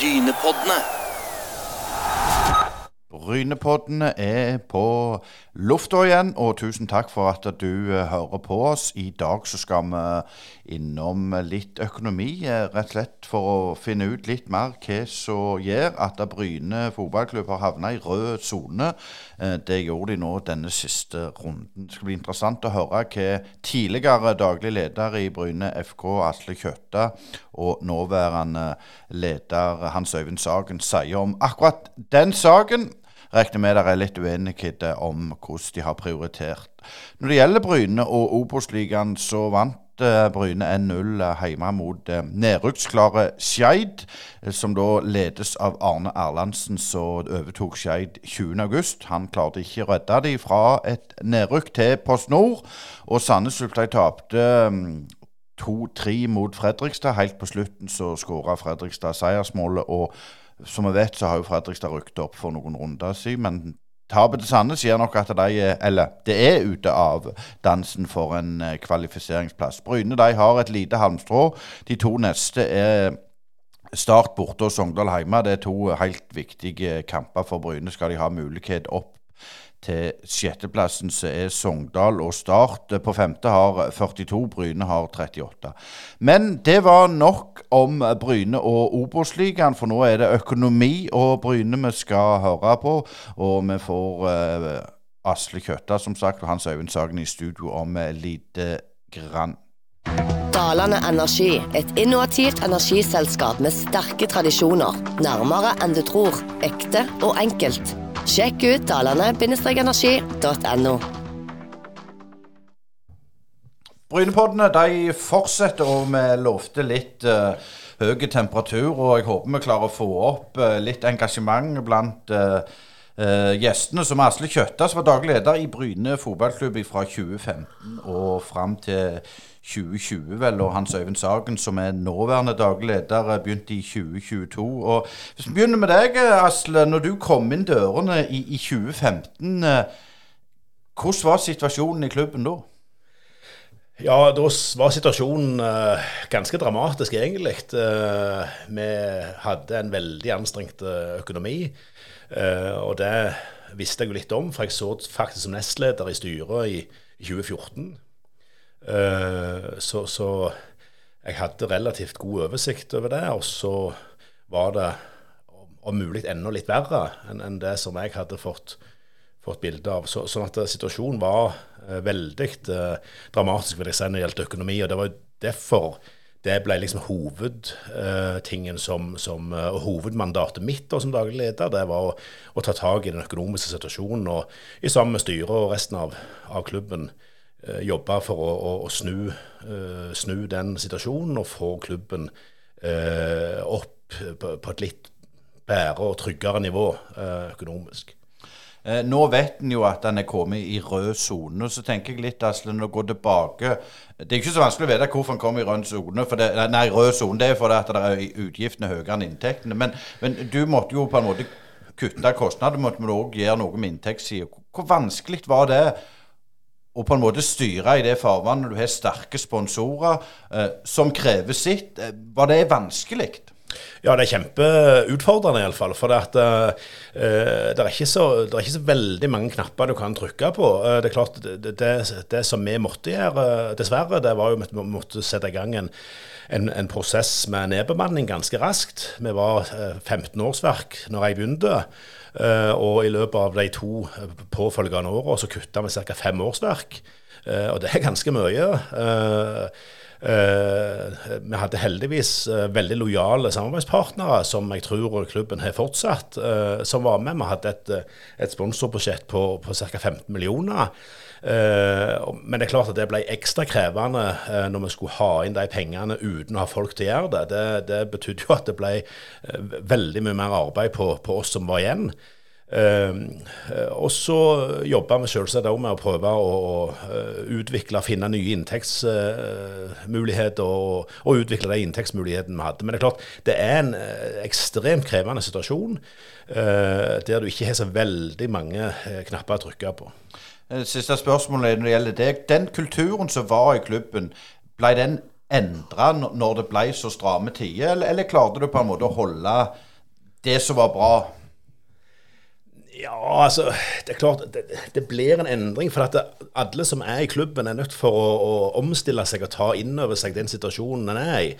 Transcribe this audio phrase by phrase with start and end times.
[0.00, 0.99] Brynepoddene.
[3.10, 5.18] Brynepoddene er på
[5.58, 8.92] lufta igjen, og tusen takk for at du eh, hører på oss.
[8.94, 14.06] I dag så skal vi innom litt økonomi, eh, rett og slett for å finne
[14.12, 18.92] ut litt mer hva som gjør at Bryne fotballklubb har havna i rød sone.
[19.40, 21.88] Eh, Det gjorde de nå denne siste runden.
[21.88, 23.28] Det skal bli interessant å høre hva
[23.62, 27.10] tidligere daglig leder i Bryne FK, Asle Kjøtta,
[27.58, 28.76] og nåværende
[29.10, 32.92] leder Hans Øyvind Sagen sier om akkurat den saken.
[33.34, 36.70] Regner med det er litt uenighet om hvordan de har prioritert.
[37.20, 43.28] Når det gjelder Bryne og Obos-ligaen, så vant eh, Bryne 1-0 hjemme mot eh, nedrykksklare
[43.38, 44.02] Skeid,
[44.42, 49.06] eh, som da ledes av Arne Erlandsen, som overtok Skeid 20.8.
[49.12, 52.66] Han klarte ikke å redde de fra et nedrykk til Post Nord,
[53.06, 55.06] og Sandnes Ulf tapte mm,
[55.60, 57.12] 2-3 mot Fredrikstad.
[57.12, 59.84] Helt på slutten så skåra Fredrikstad seiersmålet.
[59.88, 60.14] Og
[60.64, 63.42] som vi vet, så har jo Fredrikstad rykket opp for noen runder siden.
[63.42, 63.74] Men
[64.10, 67.30] tapet til Sandnes gjør nok at de er, eller det er ute av
[67.64, 69.82] dansen for en eh, kvalifiseringsplass.
[69.86, 71.50] Bryne de har et lite halmstrå.
[71.88, 73.18] De to neste er
[73.90, 75.40] Start borte og Sogndal hjemme.
[75.42, 77.90] Det er to helt viktige kamper for Bryne.
[77.90, 79.16] Skal de ha mulighet opp
[79.82, 85.72] til sjetteplassen så er Sogndal og Start på femte har 42, Bryne har 38.
[86.20, 91.80] Men det var nok om Bryne og Obos-ligaen, for nå er det økonomi og Bryne
[91.86, 92.94] vi skal høre på.
[93.36, 94.68] Og vi får eh,
[95.24, 98.78] Asle Kjøtta som sagt, og Hans Øyvind Sagen i studio om eh, lite
[99.12, 99.56] grann.
[100.52, 104.98] Dalane Energi, et innovativt energiselskap med sterke tradisjoner.
[105.24, 106.36] Nærmere enn du tror.
[106.66, 108.09] Ekte og enkelt.
[108.28, 110.94] Sjekk ut dalane-energi.no.
[114.10, 117.54] Brynepoddene de fortsetter, og vi lovte litt uh,
[118.02, 118.90] høy temperatur.
[118.90, 122.60] Og jeg håper vi klarer å få opp uh, litt engasjement blant eh,
[123.20, 124.04] eh, gjestene.
[124.04, 129.20] Som Asle Kjøtta, som var daglig leder i Bryne fotballklubb fra 2015 og fram til
[129.62, 130.60] 2020, vel.
[130.60, 134.84] Og Hans Øyvind Sagen, som er nåværende daglig leder, eh, begynte i 2022.
[134.84, 136.86] Og Hvis vi begynner med deg, eh, Asle.
[136.86, 139.84] Når du kom inn dørene i, i 2015, eh,
[141.00, 142.56] hvordan var situasjonen i klubben da?
[144.00, 144.46] Ja, da
[144.80, 145.98] var situasjonen uh,
[146.32, 147.56] ganske dramatisk, egentlig.
[147.72, 148.86] Uh, vi
[149.44, 150.82] hadde en veldig anstrengt
[151.18, 151.68] økonomi,
[152.30, 153.14] og det
[153.78, 156.80] visste jeg jo litt om, for jeg så faktisk som nestleder i styret i,
[157.18, 157.90] i 2014.
[158.80, 160.28] Eh, så, så
[161.24, 163.74] jeg hadde relativt god oversikt over det, og så
[164.50, 164.88] var det
[165.80, 168.78] om, mulig enda litt verre enn det som jeg hadde fått
[169.40, 170.04] fått bilde av.
[170.10, 171.54] Så, sånn at eh, situasjonen var
[171.86, 174.74] eh, veldig eh, dramatisk vil jeg si, når det gjaldt økonomi.
[174.84, 175.86] Og det var jo derfor
[176.46, 181.72] det ble liksom hovedtingen som, som uh, hovedmandatet mitt da, som daglig leder.
[181.72, 182.14] Det var å,
[182.56, 186.16] å ta tak i den økonomiske situasjonen og i sammen med styret og resten av,
[186.48, 191.74] av klubben uh, jobbe for å, å, å snu, eh, snu den situasjonen og få
[191.82, 192.30] klubben
[192.82, 195.10] eh, opp på, på et litt
[195.70, 196.86] bedre og tryggere nivå
[197.16, 198.14] eh, økonomisk.
[198.84, 201.70] Eh, nå vet en jo at den er kommet i rød sone.
[201.70, 203.74] Så tenker jeg litt, Asle, når du går tilbake
[204.18, 206.26] Det er ikke så vanskelig å vite hvorfor en kommer i rød sone.
[206.72, 209.76] Nei, rød sone det er fordi at det er utgiftene er høyere enn inntektene.
[209.76, 211.48] Men, men du måtte jo på en måte
[212.00, 212.80] kutte kostnader.
[212.80, 214.48] Måtte du òg gjøre noe med inntektssida.
[214.72, 215.84] Hvor vanskelig var det?
[216.90, 220.18] å på en måte styre i det farvannet du har sterke sponsorer
[220.50, 222.00] eh, som krever sitt.
[222.02, 223.44] Eh, var det vanskelig?
[224.04, 225.94] Ja, det er kjempeutfordrende iallfall.
[225.98, 229.96] For det, at, uh, det, er så, det er ikke så veldig mange knapper du
[229.98, 230.70] kan trykke på.
[230.84, 231.76] Uh, det er klart, det,
[232.32, 233.44] det, som vi måtte gjøre,
[233.78, 235.92] dessverre, det var jo at vi måtte sette i gang en,
[236.48, 239.10] en, en prosess med nedbemanning ganske raskt.
[239.20, 241.84] Vi var uh, 15 årsverk når jeg begynte.
[242.78, 244.04] og i løpet av de to
[244.54, 246.14] påfølgende åra så kutta vi ca.
[246.14, 247.00] fem årsverk.
[247.72, 248.68] Og det er ganske mye.
[248.94, 249.64] Eh,
[250.20, 257.06] vi hadde heldigvis eh, veldig lojale samarbeidspartnere, som jeg tror klubben har fortsatt, eh, som
[257.06, 257.38] var med.
[257.40, 259.98] Vi hadde et, eh, et sponsorbudsjett på, på ca.
[259.98, 260.92] 15 millioner.
[261.42, 265.30] Eh, men det er klart at det ble ekstra krevende eh, når vi skulle ha
[265.46, 267.44] inn de pengene uten å ha folk til å gjøre det.
[267.54, 271.56] Det, det betydde jo at det ble eh, veldig mye mer arbeid på, på oss
[271.56, 272.10] som var igjen.
[272.72, 273.10] Eh,
[273.74, 274.36] eh, og så
[274.86, 281.10] jobber vi selvsagt òg med å prøve å, eh, utvikle og finne nye inntektsmuligheter og,
[281.24, 282.84] og utvikle de inntektsmulighetene vi hadde.
[282.84, 287.66] Men det er klart, det er en eh, ekstremt krevende situasjon eh, der du ikke
[287.66, 290.06] har så veldig mange eh, knapper å trykke på.
[290.70, 292.46] Eh, Siste spørsmålet når det gjelder deg.
[292.52, 294.30] Den kulturen som var i klubben,
[294.78, 295.18] ble den
[295.50, 299.16] endra når det ble så stramme tider, eller, eller klarte du på en måte å
[299.18, 299.74] holde
[300.46, 301.39] det som var bra?
[303.00, 303.70] Ja, altså
[304.06, 304.64] Det er klart, det,
[304.94, 305.92] det blir en endring.
[305.92, 306.26] For at det,
[306.58, 309.96] alle som er i klubben, er nødt for å, å omstille seg og ta inn
[309.98, 311.56] over seg den situasjonen en er i.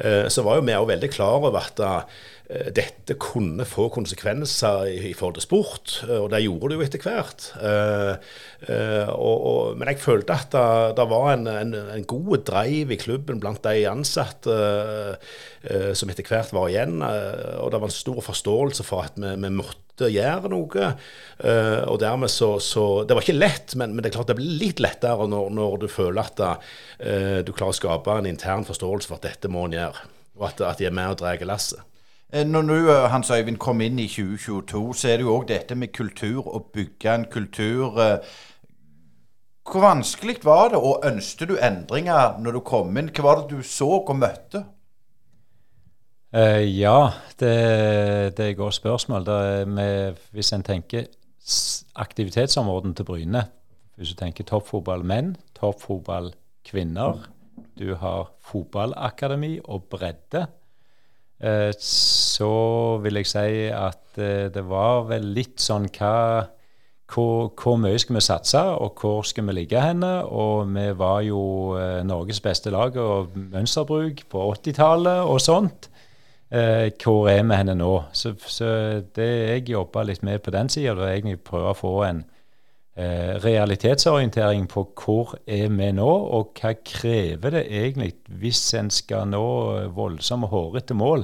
[0.00, 2.04] Eh, så var jo vi òg veldig klar over at uh,
[2.74, 5.96] dette kunne få konsekvenser i, i, forhold til sport.
[6.08, 7.46] Og det gjorde det jo etter hvert.
[7.60, 8.14] Uh,
[8.70, 10.56] uh, og, og, men jeg følte at
[10.96, 14.56] det, var en, en, en, god drive i klubben blant de ansatte
[15.94, 17.02] som etter hvert var igjen.
[17.04, 20.86] og det var en stor forståelse for at vi, vi måtte gjøre noe.
[21.90, 24.58] og dermed så, så, Det var ikke lett, men, men, det er klart det blir
[24.60, 26.40] litt lettere når, når du føler at
[27.44, 30.08] du klarer å skape en intern forståelse for at dette må en gjøre
[30.40, 31.82] og at, at de er med og drar lasset.
[32.32, 35.76] Eh, når eh, Hans Øyvind, kom inn i 2022, så er det jo òg dette
[35.76, 38.00] med kultur, å bygge en kultur.
[38.00, 38.36] Eh,
[39.70, 43.10] hvor vanskelig var det, og ønsket du endringer når du kom inn?
[43.14, 44.64] Hva var det du så og møtte?
[46.30, 47.10] Uh, ja,
[47.40, 49.24] det, det, er godt spørsmål.
[49.66, 51.08] Med, hvis en tenker
[51.96, 53.42] aktivitetsområdene til Bryne
[53.96, 56.30] Hvis du tenker toppfotball menn, toppfotball
[56.64, 57.26] kvinner,
[57.78, 60.46] du har fotballakademi og bredde,
[61.40, 66.10] Uh, så vil jeg si at uh, det var vel litt sånn hva
[67.10, 70.10] hvor, hvor, mye skal vi satse, og hvor skal vi ligge henne?
[70.28, 71.40] Og vi var jo
[72.06, 75.89] Norges beste lag og mønsterbruk på 80-tallet og sånt.
[76.50, 77.92] Eh, hvor er vi henne nå?
[78.12, 78.68] Så, så
[79.16, 82.24] det jeg jobba litt med på den sida, var egentlig prøve å få en,
[83.00, 89.30] Eh, realitetsorientering på hvor er vi nå, og hva krever det egentlig hvis en skal
[89.30, 89.44] nå
[89.94, 91.22] voldsomme, hårete mål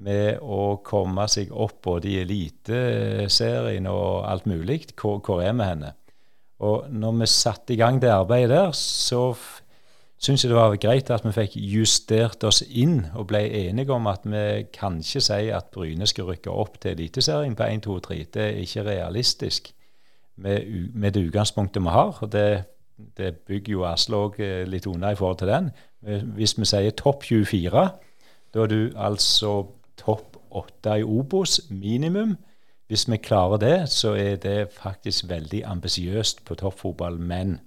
[0.00, 4.80] med å komme seg opp både i Eliteserien og alt mulig.
[4.96, 5.92] Hvor, hvor, er vi henne?
[6.64, 9.28] Og når vi satte i gang det arbeidet der, så
[10.24, 14.06] syns jeg det var greit at vi fikk justert oss inn og ble enige om
[14.08, 17.98] at vi kan ikke si at Bryne skal rykke opp til Eliteserien på 1, 2,
[18.08, 18.20] 3.
[18.32, 19.72] Det er ikke realistisk
[20.36, 22.18] med, med, det utgangspunktet vi har.
[22.20, 22.64] og det,
[23.18, 25.70] det bygger jo Asle òg eh, litt unna i forhold til den.
[26.36, 27.84] Hvis vi sier topp 24,
[28.54, 29.54] da er du altså
[30.00, 32.36] topp 8 i Obos minimum.
[32.88, 37.58] Hvis vi klarer det, så er det faktisk veldig ambisiøst på toppfotball, men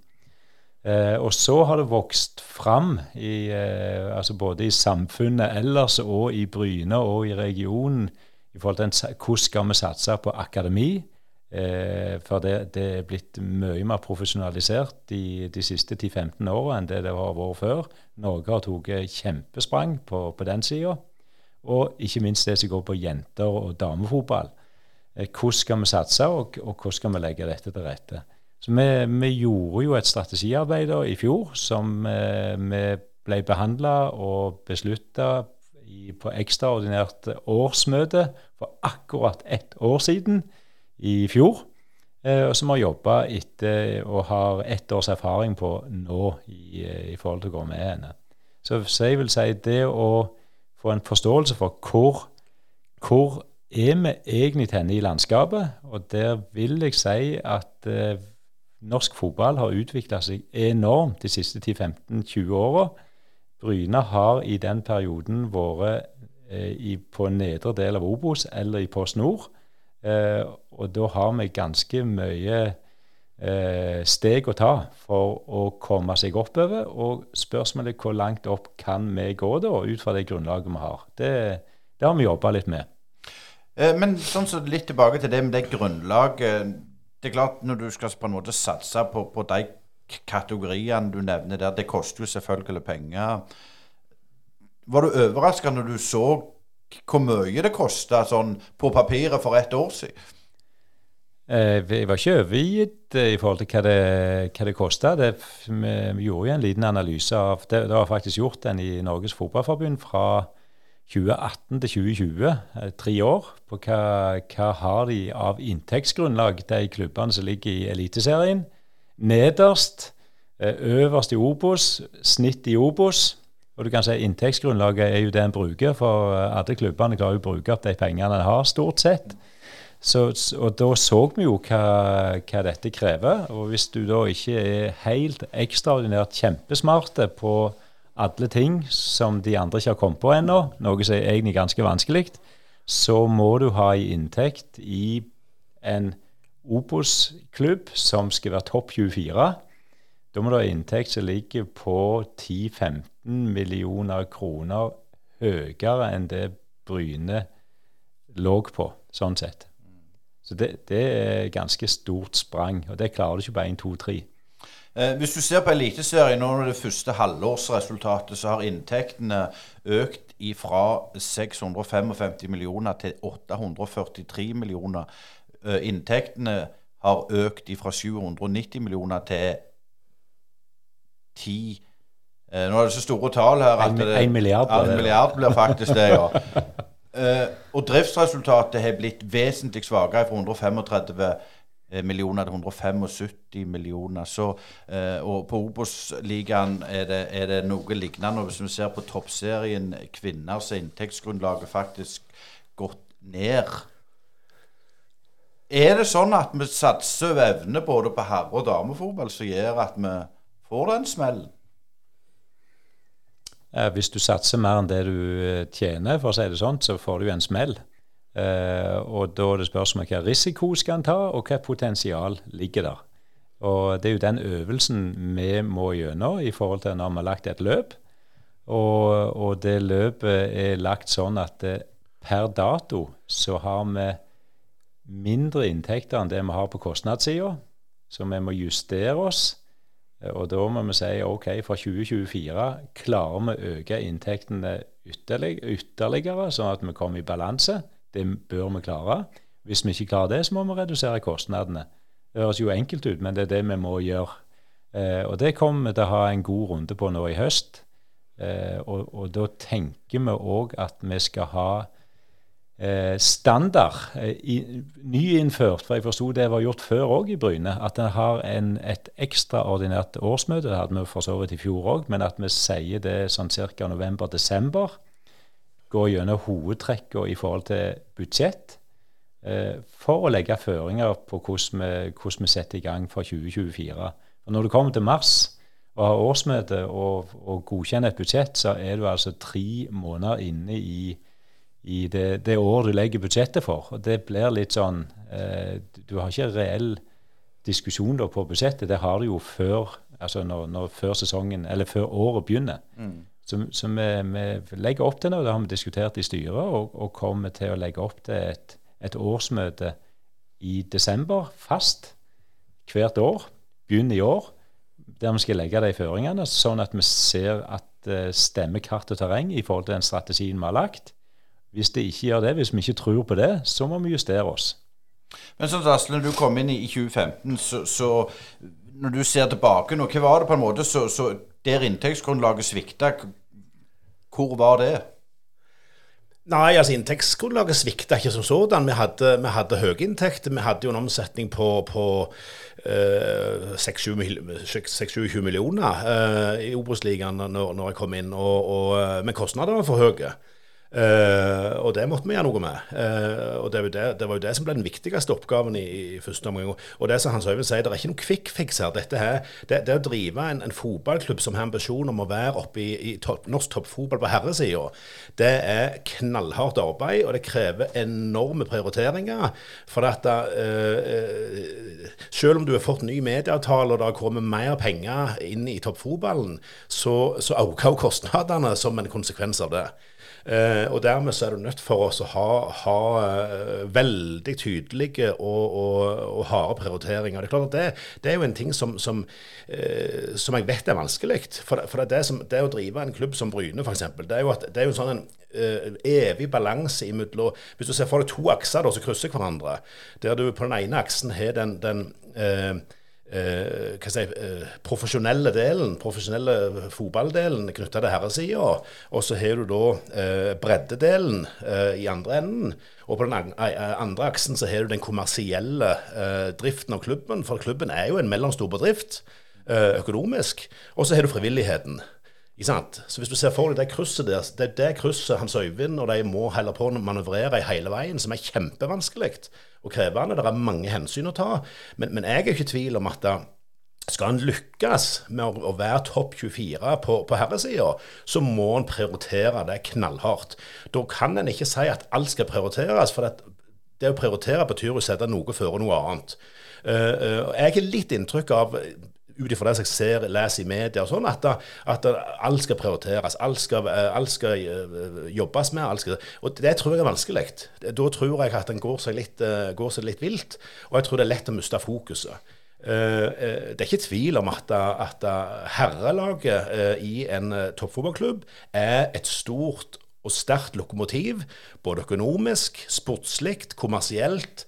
[0.88, 6.32] eh, Og så har det vokst fram, i, eh, altså både i samfunnet ellers og
[6.34, 8.08] i Bryne og i regionen,
[8.54, 11.04] i forhold til hvordan skal vi satse på akademi
[11.50, 16.88] Eh, for det, det, er blitt mye mer profesjonalisert de, de siste 10-15 årene enn
[16.90, 17.86] det det har vært før.
[18.20, 20.98] Norge har tatt kjempesprang på, på den sida.
[21.68, 24.52] Og ikke minst det som går på jenter- og damefotball.
[25.16, 28.22] Eh, hvordan skal vi satse, og, og, hvordan skal vi legge dette til rette?
[28.60, 28.88] Så vi,
[29.20, 32.82] vi gjorde jo et strategiarbeid i fjor som eh, vi
[33.28, 35.44] ble behandla og beslutta
[36.20, 38.28] på ekstraordinært årsmøte
[38.58, 40.42] for akkurat ett år siden
[40.98, 41.62] i fjor,
[42.24, 47.12] eh, og som har jobba etter og har ett års erfaring på nå i, eh,
[47.12, 48.12] i forhold til å gå med henne.
[48.62, 50.08] Så, så, jeg vil si det å
[50.78, 52.26] få en forståelse for hvor,
[53.00, 54.12] hvor er vi
[54.42, 57.86] egentlig henne i landskapet, og der vil jeg si at
[58.80, 62.88] norsk fotball har utvikla seg enormt de siste 10-15-20 åra.
[63.60, 66.06] Bryne har i den perioden vært
[66.50, 69.48] eh, på nedre del av Obos eller i Post Nord.
[70.02, 70.44] Eh,
[70.78, 72.60] og da har vi ganske mye
[73.38, 74.72] eh, steg å ta
[75.06, 76.86] for å komme seg oppover.
[76.86, 81.02] Og spørsmålet hvor langt opp kan vi gå da, ut fra det grunnlaget vi har.
[81.18, 81.32] Det,
[81.98, 82.94] det har vi jobba litt med.
[83.78, 86.78] Eh, men sånn så litt tilbake til det med det grunnlaget.
[87.22, 89.64] Det er klart Når du skal på en måte satse på, på de
[90.26, 93.40] kategoriene du nevner der, det koster jo selvfølgelig penger.
[94.86, 96.24] Var du overraska når du så
[97.04, 100.34] hvor mye det kosta sånn på papiret for ett år siden?
[101.48, 104.00] Eh, jeg var ikke overgitt eh, i forhold til hva det,
[104.56, 105.12] hva det kosta.
[105.16, 107.86] Vi gjorde jo en liten analyse av det.
[107.88, 110.24] Det var faktisk gjort den i Norges Fotballforbund fra
[111.08, 114.02] 2018 til 2020, eh, tre år, på hva,
[114.52, 118.64] hva har de av inntektsgrunnlag, de klubbene som ligger i Eliteserien.
[119.18, 120.12] Nederst,
[120.60, 123.38] øverst i Obos, snitt i Obos.
[123.78, 127.42] Og du kan si Inntektsgrunnlaget er jo det en bruker, for alle klubbene klarer å
[127.44, 129.36] bruke opp de pengene en har, stort sett.
[130.00, 131.82] Så, og da så vi jo hva,
[132.38, 133.46] hva, dette krever.
[133.54, 137.54] Og hvis du da ikke er helt ekstraordinært kjempesmarte på
[138.18, 141.84] alle ting som de andre ikke har kommet på ennå, noe som er egentlig ganske
[141.84, 142.26] vanskelig,
[142.88, 145.20] så må du ha en inntekt i
[145.82, 146.14] en
[146.68, 149.46] Obos-klubb som skal være topp 24.
[150.34, 153.00] Da må du ha inntekt som ligger på 10-15
[153.54, 154.92] millioner kroner
[155.40, 156.50] høyere enn det
[156.88, 157.44] Bryne
[158.36, 159.68] låg på, sånn sett.
[160.44, 163.94] Så det, det er ganske stort sprang, og det klarer du ikke på 1, 2,
[164.04, 164.18] 3.
[164.96, 169.46] Eh, hvis du ser på Eliteserien nå det første halvårsresultatet, så har inntektene
[169.84, 170.82] økt fra
[171.18, 175.04] 655 millioner til 843 millioner.
[175.64, 176.68] Eh, inntektene
[177.02, 179.56] har økt fra 790 millioner til
[181.36, 181.82] 10
[182.52, 185.36] eh, Nå er det så store tall her at det, en milliard, ja, en milliard
[185.36, 186.28] blir faktisk det, ja.
[187.74, 190.82] Og driftsresultatet har blitt vesentlig svakere fra 135
[191.24, 191.34] Eh,
[192.04, 194.24] millioner det er 175 millioner.
[194.24, 194.50] Så,
[194.88, 198.44] eh, og på Obos-ligaen er, er, det noe lignende.
[198.44, 202.22] Hvis vi ser på toppserien kvinner, så er inntektsgrunnlaget faktisk
[202.76, 203.70] gått ned.
[205.68, 209.82] Er det sånn at vi satser over evne både på herre- og damefotball som gjør
[209.84, 210.14] at vi
[210.68, 211.48] får den smellen?
[213.72, 216.80] Ja, hvis du satser mer enn det du eh, tjener, for å si det sånn,
[216.80, 217.76] så får du en smell.
[218.38, 222.86] Uh, og da er det spørsmål hva risiko skal en ta, og hva potensial ligger
[222.86, 223.04] der.
[223.60, 225.00] Og Det er jo den øvelsen
[225.36, 227.94] vi må gjennom i forhold til når vi har lagt et løp.
[228.66, 231.80] Og, og det løpet er lagt sånn at eh,
[232.20, 234.08] per dato så har vi
[235.08, 237.54] mindre inntekter enn det vi har på kostnadssida,
[238.12, 239.56] så vi må justere oss.
[240.34, 242.68] Og da må vi si OK, fra 2024
[242.98, 244.74] klarer vi å øke inntektene
[245.08, 247.80] ytterligere, sånn at vi kommer i balanse.
[248.14, 249.24] Det bør vi klare.
[249.68, 251.84] Hvis vi ikke klarer det, så må vi redusere kostnadene.
[252.32, 254.40] Det høres jo enkelt ut, men det er det vi må gjøre.
[254.94, 257.82] Eh, og det kommer vi til å ha en god runde på nå i høst.
[258.40, 261.70] Eh, og, og, da tenker vi òg at vi skal ha
[262.78, 264.58] eh, standard eh, i,
[265.02, 268.76] nyinnført, for jeg forsto det var gjort før òg i Bryne, at en har en,
[268.78, 270.68] et ekstraordinært årsmøte.
[270.70, 273.50] Det hadde vi for så vidt i fjor òg, men at vi sier det sånn
[273.50, 273.90] ca.
[273.90, 274.96] november-desember
[275.92, 278.78] gå gjennom hovedtrekkene i forhold til budsjett
[279.44, 284.10] eh, for å legge føringer på hvordan vi, hvordan vi, setter i gang for 2024.
[284.46, 285.32] Og Når du kommer til mars
[285.98, 290.78] og har årsmøte og, og godkjenner et budsjett, så er du altså tre måneder inne
[290.78, 291.16] i,
[291.82, 293.88] i det, det året du legger budsjettet for.
[293.92, 296.92] Og det blir litt sånn eh, Du har ikke reell
[297.66, 298.88] diskusjon på budsjettet.
[298.88, 302.84] Det har du jo før, altså når, når, før sesongen, før året begynner.
[302.96, 303.26] Mm.
[303.48, 304.44] Så, så vi, vi,
[304.76, 307.78] legger opp til noe, det har vi diskutert i styret, og, og kommer til å
[307.80, 309.94] legge opp til et, et årsmøte
[310.68, 312.12] i desember, fast,
[312.92, 313.46] hvert år.
[313.88, 314.50] Begynn i år,
[315.20, 319.20] der vi skal legge de føringene, sånn at vi ser at uh, stemmer kart og
[319.20, 321.14] terreng i forhold til den strategien vi har lagt.
[321.72, 324.44] Hvis det ikke gjør det, hvis vi ikke tror på det, så må vi justere
[324.44, 324.74] oss.
[325.56, 328.10] Men sånn Asle, når du kom inn i 2015, så, så
[328.98, 331.32] når du ser tilbake nå, hva var det på en måte så, så
[331.64, 333.12] der inntektsgrunnlaget svikta,
[334.34, 334.96] hvor var det?
[336.48, 338.86] Nei, altså inntektsgrunnlaget svikta ikke som sådan.
[338.88, 340.50] Vi hadde, vi hadde høye inntekter.
[340.54, 342.04] Vi hadde jo en omsetning på, på
[342.86, 349.36] eh, 26-20 millioner eh, i Obos-ligaen når, når, jeg kom inn, og, og, eh, men
[349.36, 350.32] kostnadene var for høye.
[350.88, 352.92] Uh, og det måtte vi gjøre noe med.
[352.96, 355.84] Uh, og det var, det, det var, jo det som ble den viktigste oppgaven i,
[356.16, 356.78] i første omgang.
[356.96, 358.94] Og det som Hans Øyvind sier, det er ikke noen quick fix her.
[358.96, 362.56] Dette her, det, det å drive en, en, fotballklubb som har ambisjon om å være
[362.62, 364.86] oppe i, i top, norsk toppfotball på herresida,
[365.36, 369.52] det er knallhardt arbeid, og det krever enorme prioriteringer.
[369.92, 374.78] For at uh, selv om du har fått ny medieavtale og det har kommet mer
[374.80, 379.90] penger inn i toppfotballen, så, så øker kostnadene som en konsekvens av det.
[380.48, 382.48] Eh, og dermed så er du nødt for oss å ha,
[382.82, 387.40] ha uh, veldig tydelige og, og, og, harde prioriteringer.
[387.40, 389.24] Det er klart at det, det er jo en ting som, som,
[389.70, 391.40] uh, som jeg vet er vanskelig.
[391.64, 394.54] For, for det, som, det, å drive en klubb som Bryne, f.eks., det er jo,
[394.54, 398.28] at, det er jo sånn en Uh, evig balanse imellom Hvis du ser for deg
[398.28, 399.78] to akser da, som krysser hverandre,
[400.20, 402.02] der du på den ene aksen har den, den
[402.36, 402.76] uh,
[403.30, 408.68] eh, hva si, eh, profesjonelle delen, profesjonelle fotballdelen knytta til herresida.
[409.12, 409.82] Og så har du da
[410.12, 412.76] eh, breddedelen eh, i andre enden.
[413.08, 417.44] Og på den andre aksen så har du den kommersielle eh, driften av klubben.
[417.44, 419.22] For klubben er jo en mellomstor bedrift
[419.68, 420.68] eh, økonomisk.
[420.96, 422.00] Og så har du frivilligheten.
[422.58, 426.00] Så hvis du ser for deg det krysset der, det er det krysset Hans Øyvind
[426.02, 429.36] og de må heller på å manøvrere i hele veien, som er kjempevanskelig
[429.84, 430.36] og krevende.
[430.38, 431.62] Det er mange hensyn å ta.
[431.96, 433.36] Men, men jeg er ikke i tvil om at da,
[434.08, 437.90] skal en lykkes med å, være topp 24 på, på herresida,
[438.28, 440.56] så må en prioritere det knallhardt.
[440.94, 443.12] Da kan en ikke si at alt skal prioriteres.
[443.12, 443.52] for det,
[444.00, 446.38] det å prioritere betyr å sette noe før noe annet.
[446.86, 448.76] Uh, uh, jeg har litt inntrykk av
[449.38, 451.46] ut ifra det jeg ser, leser i media, og sånn, at,
[451.88, 453.38] at alt skal prioriteres.
[453.44, 454.62] Alt skal, alt skal
[455.34, 455.84] jobbes med.
[455.86, 457.46] Alt skal, og det tror jeg er vanskelig.
[457.86, 459.44] Da tror jeg at en går seg litt,
[459.78, 460.58] går seg litt vilt,
[460.90, 462.54] og jeg tror det er lett å miste fokuset.
[462.78, 465.24] Det er ikke tvil om at, at
[465.78, 468.44] herrelaget i en toppfotballklubb
[468.76, 471.42] er et stort og sterkt lokomotiv,
[471.82, 474.67] både økonomisk, sportslig, kommersielt, eh,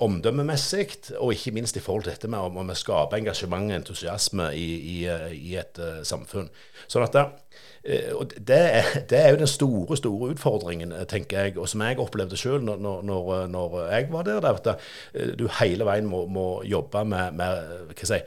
[0.00, 0.88] omdømmemessig,
[1.18, 4.68] og ikke minst i forhold til dette med om å skape engasjement og entusiasme i,
[4.76, 6.48] i, eh, i et uh, samfunn.
[6.90, 7.24] Sånn at det,
[8.18, 12.00] og det er, det er, jo den store store utfordringen, tenker jeg, og som jeg
[12.02, 14.48] opplevde sjøl når, når, når, jeg var der.
[14.50, 18.18] At du hele veien må, må jobbe med, med hva si,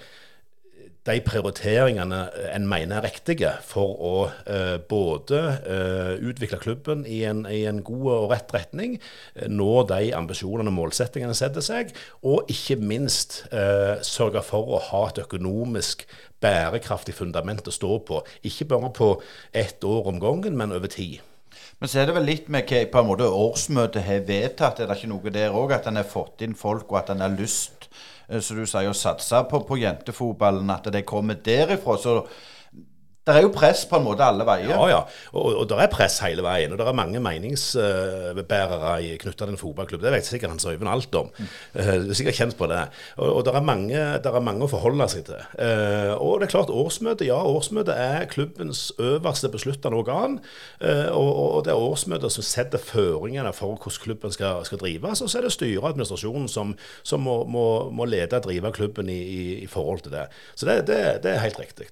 [1.08, 2.20] de prioriteringene
[2.51, 4.13] en mener er riktige for å
[4.51, 8.98] eh, både eh, utvikle klubben i en, i en, god og rett retning,
[9.36, 11.94] eh, nå de ambisjonene og målsettingene setter seg,
[12.27, 16.03] og ikke minst eh, sørge for å ha et økonomisk
[16.44, 18.22] bærekraftig fundament å stå på.
[18.48, 19.13] Ikke bare på
[19.56, 21.20] ett år om gangen, men over tid.
[21.79, 24.82] Men så er det vel litt med hva på en måte årsmøtet har vedtatt.
[24.84, 25.72] Er det ikke noe der òg?
[25.77, 27.78] At en har fått inn folk, og at en har lyst Eh,
[28.38, 31.98] som du sier, satse på, på jentefotballen, at det kommer derifra.
[31.98, 32.15] så
[33.29, 34.71] det er jo press på en måte alle veier.
[34.74, 35.00] Ja, ja.
[35.33, 36.74] Og, og det er press hele veien.
[36.74, 40.03] Og det er mange meningsbærere knytta til en fotballklubb.
[40.03, 41.29] Det vet sikkert Hans Øyvind alt om.
[41.38, 41.50] Mm.
[41.75, 42.81] Uh, du er sikkert kjent på det.
[43.17, 45.41] Og, og det, er mange, det, er mange, å forholde seg til.
[45.55, 50.39] Uh, og det er klart, årsmøtet ja, årsmøtet er klubbens øverste besluttende organ.
[50.81, 55.21] Uh, og, og, det er årsmøtet som setter føringene for hvordan klubben skal, skal drives.
[55.21, 58.74] Og så er det styret og administrasjonen som, som må, må, må, lede og drive
[58.75, 60.25] klubben i, i, i, forhold til det.
[60.55, 61.89] Så det, det, det er helt riktig.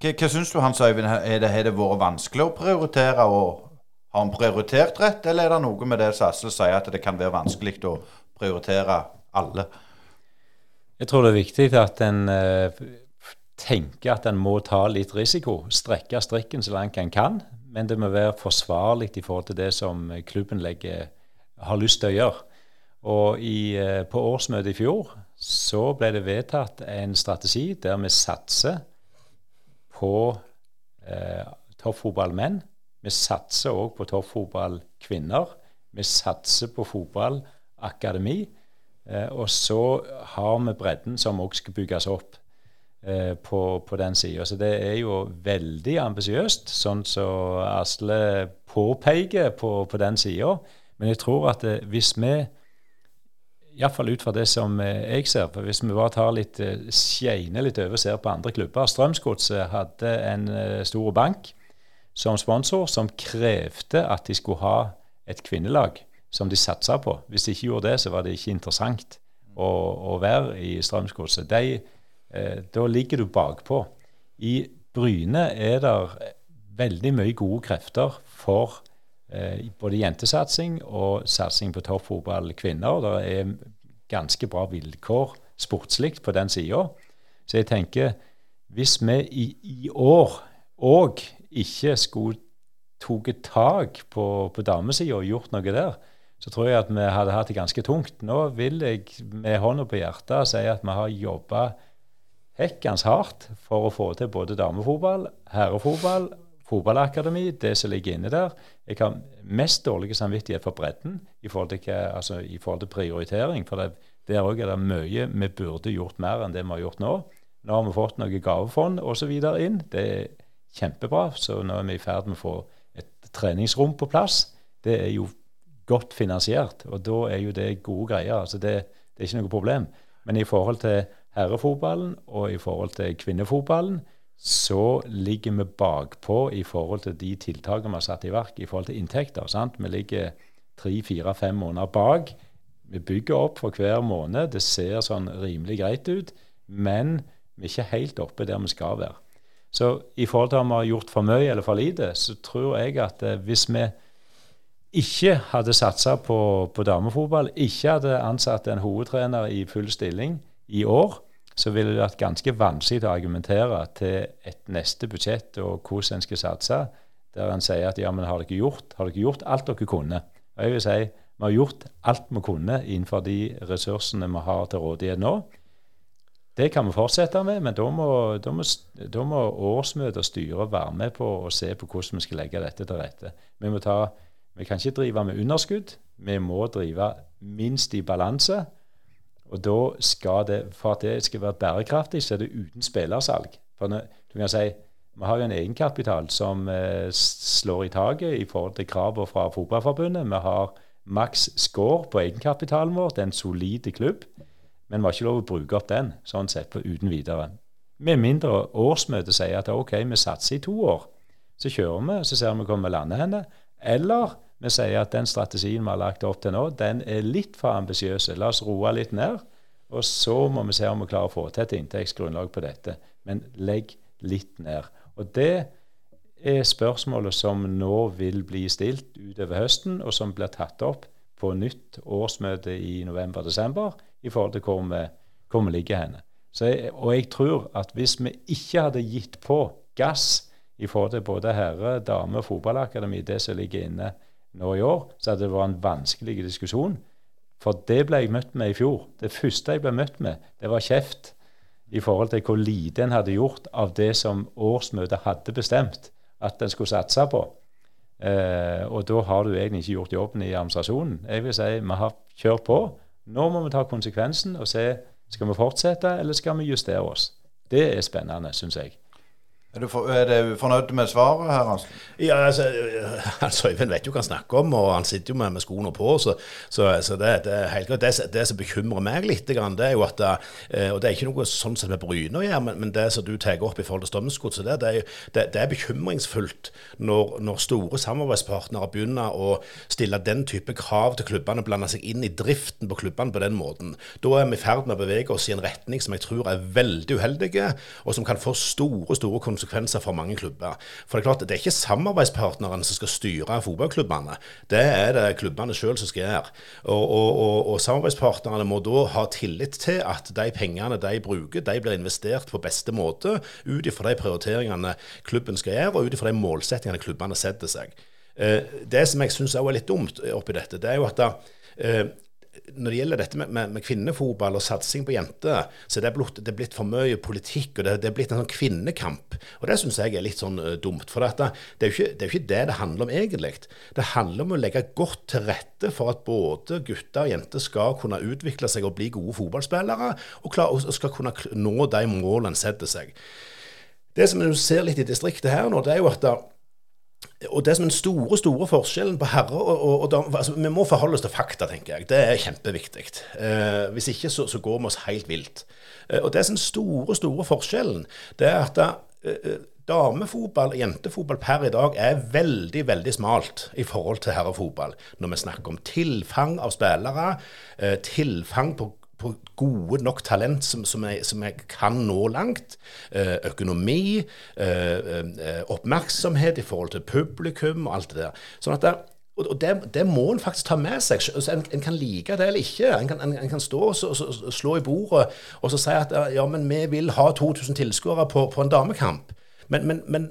[0.00, 3.26] Hva, hva syns du Hans Øyvind, har det, det vært vanskelig å prioritere?
[3.28, 3.66] og
[4.14, 7.18] Har han prioritert rett, eller er det noe med det Asle sier, at det kan
[7.20, 7.98] være vanskelig å
[8.40, 8.96] prioritere
[9.36, 9.66] alle?
[11.00, 12.80] Jeg tror det er viktig at en uh,
[13.60, 15.66] tenker at en må ta litt risiko.
[15.68, 17.42] Strekke strikken så langt en kan.
[17.70, 21.12] Men det må være forsvarlig i forhold til det som klubben legger,
[21.60, 22.46] har lyst til å gjøre.
[23.04, 28.08] Og i, uh, på årsmøtet i fjor så ble det vedtatt en strategi der vi
[28.12, 28.80] satser
[30.00, 30.12] på
[31.06, 31.48] eh,
[31.80, 32.60] toppfotballmenn.
[33.00, 35.56] Vi satser òg på toppfotballkvinner.
[35.96, 38.38] Vi satser på fotballakademi.
[39.10, 42.36] Eh, og så har vi bredden som òg skal bygges opp
[43.02, 44.44] eh, på, på, den sida.
[44.44, 47.28] Så det er jo veldig ambisiøst, sånn som så
[47.80, 48.20] Asle
[48.70, 50.56] påpeker på, på den sida.
[51.00, 52.34] Men jeg tror at eh, hvis vi
[53.78, 55.48] Iallfall ut fra det som eh, jeg ser.
[55.52, 58.88] for Hvis vi bare tar litt, eh, skeiner litt over og ser på andre klubber
[58.90, 61.52] Strømsgodset hadde en eh, stor bank
[62.14, 64.90] som sponsor som krevde at de skulle ha
[65.30, 67.16] et kvinnelag som de satsa på.
[67.28, 69.18] Hvis de ikke gjorde det, så var det ikke interessant
[69.56, 69.70] å,
[70.14, 71.50] å være i Strømsgodset.
[71.50, 73.84] Eh, da ligger du bakpå.
[74.38, 75.96] I Bryne er det
[76.80, 78.80] veldig mye gode krefter for
[79.78, 83.00] både jentesatsing og satsing på toppfotball kvinner.
[83.04, 83.52] Det er
[84.10, 86.86] ganske bra vilkår sportslig på den sida.
[87.46, 88.14] Så jeg tenker
[88.74, 90.36] hvis vi i, i år
[90.78, 92.38] òg ikke skulle
[93.00, 95.94] tatt tak på, på damesida og gjort noe der,
[96.40, 98.22] så tror jeg at vi hadde hatt det ganske tungt.
[98.24, 101.64] Nå vil jeg med hånda på hjertet si at vi har jobba
[102.60, 106.30] hekkans hardt for å få til både damefotball, herrefotball
[106.70, 108.54] fotballakademi, det som ligger inne der.
[108.86, 113.66] Jeg har mest dårlig samvittighet for bredden i forhold til, altså, i forhold til prioritering.
[113.68, 113.92] For det,
[114.28, 117.14] der òg er det mye vi burde gjort mer enn det vi har gjort nå.
[117.66, 119.32] Nå har vi fått noe gavefond osv.
[119.60, 119.82] inn.
[119.92, 120.28] Det er
[120.76, 121.30] kjempebra.
[121.36, 122.54] Så nå er vi i ferd med å få
[122.96, 124.46] et treningsrom på plass.
[124.84, 125.28] Det er jo
[125.90, 128.40] godt finansiert, og da er jo det gode greier.
[128.40, 128.74] altså det,
[129.16, 129.86] det er ikke noe problem.
[130.24, 131.02] Men i forhold til
[131.34, 134.00] herrefotballen og i forhold til kvinnefotballen
[134.40, 138.66] så ligger vi bakpå i forhold til de tiltakene vi har satt i verk i
[138.66, 139.44] forhold til inntekter.
[139.52, 139.76] Sant?
[139.76, 140.30] Vi ligger
[140.80, 142.32] tre, fire, fem måneder bak.
[142.88, 144.54] Vi bygger opp for hver måned.
[144.54, 146.32] Det ser sånn rimelig greit ut,
[146.66, 147.18] men
[147.60, 149.18] vi er ikke helt oppe der vi skal være.
[149.70, 152.78] Så i forhold til om vi har gjort for mye eller for lite, så tror
[152.80, 153.84] jeg at eh, hvis vi
[154.92, 160.82] ikke hadde satsa på, på damefotball, ikke hadde ansatt en hovedtrener i full stilling i
[160.84, 161.20] år,
[161.60, 166.24] så ville det vært ganske vanskelig å argumentere til et neste budsjett og hvordan en
[166.24, 166.78] skal satse,
[167.36, 170.22] der en sier at ja, men har dere gjort, har dere gjort alt dere kunne?
[170.56, 170.98] Og jeg vil si
[171.40, 175.34] vi har gjort alt vi kunne innenfor de ressursene vi har til rådighet nå.
[176.56, 178.08] Det kan vi fortsette med, men da må,
[178.42, 178.66] da må,
[179.24, 182.84] må årsmøtet og styret være med på å se på hvordan vi skal legge dette
[182.84, 183.32] til rette.
[183.56, 183.96] Vi, ta,
[184.58, 185.94] vi kan ikke drive med underskudd.
[186.20, 188.64] Vi må drive minst i balanse.
[189.50, 193.58] Og da skal det, For at det skal være bærekraftig, så er det uten spillersalg.
[193.78, 194.00] For når,
[194.32, 194.70] du kan si,
[195.18, 199.48] Vi har jo en egenkapital som eh, slår i taket i forhold til kravene fra
[199.48, 200.24] Fotballforbundet.
[200.26, 203.08] Vi har maks score på egenkapitalen vår.
[203.08, 204.24] Det er en solid klubb.
[204.88, 207.50] Men vi har ikke lov å bruke opp den sånn sett uten videre.
[207.98, 211.04] Med mindre årsmøtet sier at OK, vi satser i to år.
[211.60, 213.44] Så kjører vi, så ser vi hvor vi lander henne.
[213.82, 217.56] Eller vi sier at den strategien vi har lagt opp til nå, den er litt
[217.56, 218.28] for ambisiøs.
[218.36, 219.40] La oss roe litt ned.
[219.90, 222.98] Og så må vi se om vi klarer å få til et inntektsgrunnlag på dette.
[223.26, 224.86] Men legg litt ned.
[225.18, 225.54] Og det
[226.40, 231.08] er spørsmålet som nå vil bli stilt utover høsten, og som blir tatt opp
[231.40, 235.02] på nytt årsmøte i november-desember i forhold til hvor vi,
[235.50, 236.22] hvor vi ligger henne.
[236.60, 239.62] Jeg, og jeg tror at hvis vi ikke hadde gitt på
[239.96, 244.12] gass i forhold til både herre-, dame- og fotballakademi, det som ligger inne
[244.58, 246.96] nå i år, så hadde det vært en vanskelig diskusjon.
[247.60, 249.04] For det ble jeg møtt med i fjor.
[249.20, 251.34] Det første jeg ble møtt med, det var kjeft
[251.90, 256.10] i forhold til hvor lite en hadde gjort av det som årsmøtet hadde bestemt
[256.40, 257.42] at en skulle satse på.
[258.20, 261.20] Eh, og da har du egentlig ikke gjort jobben i administrasjonen.
[261.28, 262.80] Jeg vil si vi har kjørt på.
[263.26, 264.86] Nå må vi ta konsekvensen og se
[265.30, 267.30] skal vi fortsette, eller skal vi justere oss.
[267.70, 268.96] Det er spennende, syns jeg.
[269.70, 271.90] Er du, for, er du fornøyd med svaret her, Hansen?
[272.18, 272.64] Ja, altså,
[273.46, 275.92] altså Øyvind vet jo hva han snakker om, og han sitter jo med, med skoene
[275.94, 276.16] på.
[276.18, 276.32] Så,
[276.66, 278.00] så, så det, det, er helt klart.
[278.02, 281.28] Det, det, som bekymrer meg litt, det er jo at eh, Og det er ikke
[281.28, 283.84] noe sånn som med Bryne å gjøre, men, men, det som du tar opp i
[283.86, 285.04] forhold til Strømsgodset, det,
[285.36, 291.30] det, det, er bekymringsfullt når, når, store samarbeidspartnere begynner å stille den type krav til
[291.30, 293.94] klubbene, blande seg inn i driften på klubbene på den måten.
[294.26, 296.50] Da er vi i ferd med å bevege oss i en retning som jeg tror
[296.50, 297.54] er veldig uheldig,
[298.02, 300.78] og som kan få store, store konsekvenser konsekvenser for mange klubber.
[301.06, 304.36] For Det er klart, det er ikke samarbeidspartnerne som skal styre fotballklubbene.
[304.70, 306.52] Det er det klubbene sjøl som skal gjøre.
[306.84, 311.60] Og, og, og, og, samarbeidspartnerne må da ha tillit til at de pengene de bruker,
[311.60, 314.94] de blir investert på beste måte ut ifra de prioriteringene
[315.24, 317.92] klubben skal gjøre, og ut ifra de målsettingene klubbene setter seg.
[318.36, 321.32] Eh, det som jeg syns er litt dumt oppi dette, det er jo at da,
[321.76, 322.06] eh,
[322.50, 326.16] når det gjelder dette med, med, med, kvinnefotball og satsing på jenter, så det er
[326.16, 329.36] blitt, det er blitt for mye politikk, og det, det, er blitt en sånn kvinnekamp.
[329.60, 331.06] Og Det syns jeg er litt sånn uh, dumt.
[331.12, 333.52] For dette, det, er jo ikke, det ikke det det handler om egentlig.
[333.96, 337.96] Det handler om å legge godt til rette for at både gutter og jenter skal
[338.00, 342.52] kunne utvikle seg og bli gode fotballspillere, og, klar, og skal kunne nå de målene
[342.54, 343.14] en setter seg.
[344.18, 346.26] Det som du ser litt i distriktet her nå, det er jo at
[347.48, 350.54] og det som er den store store forskjellen på herre og, og, og dame altså,
[350.56, 352.08] Vi må forholde oss til fakta, tenker jeg.
[352.08, 353.06] Det er kjempeviktig.
[353.40, 355.64] Eh, hvis ikke så, så, går vi oss helt vilt.
[356.10, 358.06] Eh, og det som er den store store forskjellen,
[358.40, 363.84] det er at eh, damefotball damefotball, jentefotball per i dag, er veldig veldig smalt i
[363.86, 364.94] forhold til herrefotball.
[365.18, 367.36] Når vi snakker om tilfang av spillere,
[367.78, 372.78] eh, tilfang på på gode nok talent som, som, jeg, som jeg, kan nå langt.
[373.12, 374.22] Eh, økonomi,
[374.56, 378.44] eh, eh, oppmerksomhet i forhold til publikum og alt det der.
[378.60, 378.94] Sånn at det,
[379.40, 381.24] og det, det, må en faktisk ta med seg.
[381.48, 382.90] En, en, kan like det eller ikke.
[382.96, 385.30] En kan, en, en kan stå og, så, og slå i bordet
[385.60, 389.32] og så si at ja, men vi vil ha 2000 tilskuere på, på, en damekamp.
[389.68, 390.28] Men, men, men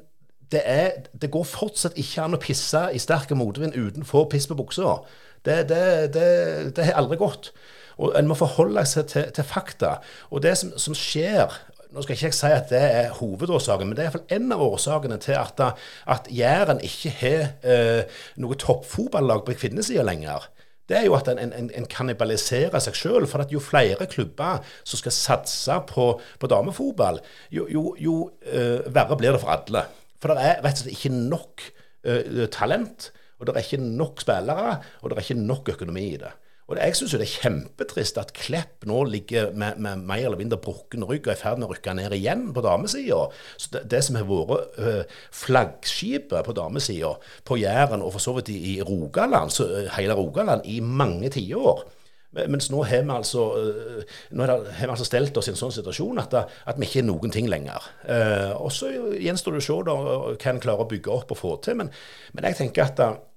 [0.52, 4.28] det, er, det, går fortsatt ikke an å pisse i sterk motvind uten å få
[4.30, 5.00] piss på buksa.
[5.46, 7.54] Det, det har aldri gått.
[8.00, 9.98] Og En må forholde seg til, til fakta.
[10.32, 11.52] Og det som, som, skjer
[11.90, 14.62] nå skal jeg ikke si at det er hovedårsaken, men det er iallfall en av
[14.62, 15.64] årsakene til at,
[16.14, 20.46] at Jæren ikke har eh, noe toppfotballag på kvinnesida lenger.
[20.90, 23.28] Det er jo at en, en, en kannibaliserer seg sjøl.
[23.30, 27.22] For at jo flere klubber som skal satse på, på damefotball,
[27.54, 29.86] jo, jo, jo eh, verre blir det for alle.
[30.20, 31.66] For det er rett og slett ikke nok
[32.06, 36.22] eh, talent, og det er ikke nok spillere, og det er ikke nok økonomi i
[36.22, 36.34] det.
[36.70, 40.60] Og Jeg syns det er kjempetrist at Klepp nå ligger med, med mer eller mindre
[40.62, 43.24] brukken rygg og er i ferd med å rykke ned igjen på damesida.
[43.74, 47.16] Det, det, som har vært øh, flaggskipet på damesida,
[47.50, 51.32] på Jæren og for så vidt i, i Rogaland, så, uh, hele Rogaland, i mange
[51.34, 51.88] tiår.
[52.38, 55.74] Mens nå har vi altså, uh, nå har vi altså stelt oss i en sånn
[55.74, 56.38] situasjon at,
[56.70, 57.90] at vi ikke er noen ting lenger.
[58.06, 61.56] Eh, og Så gjenstår det å se hva en klarer å bygge opp og få
[61.66, 61.82] til.
[61.82, 61.90] Men,
[62.38, 63.29] men jeg tenker at Eh,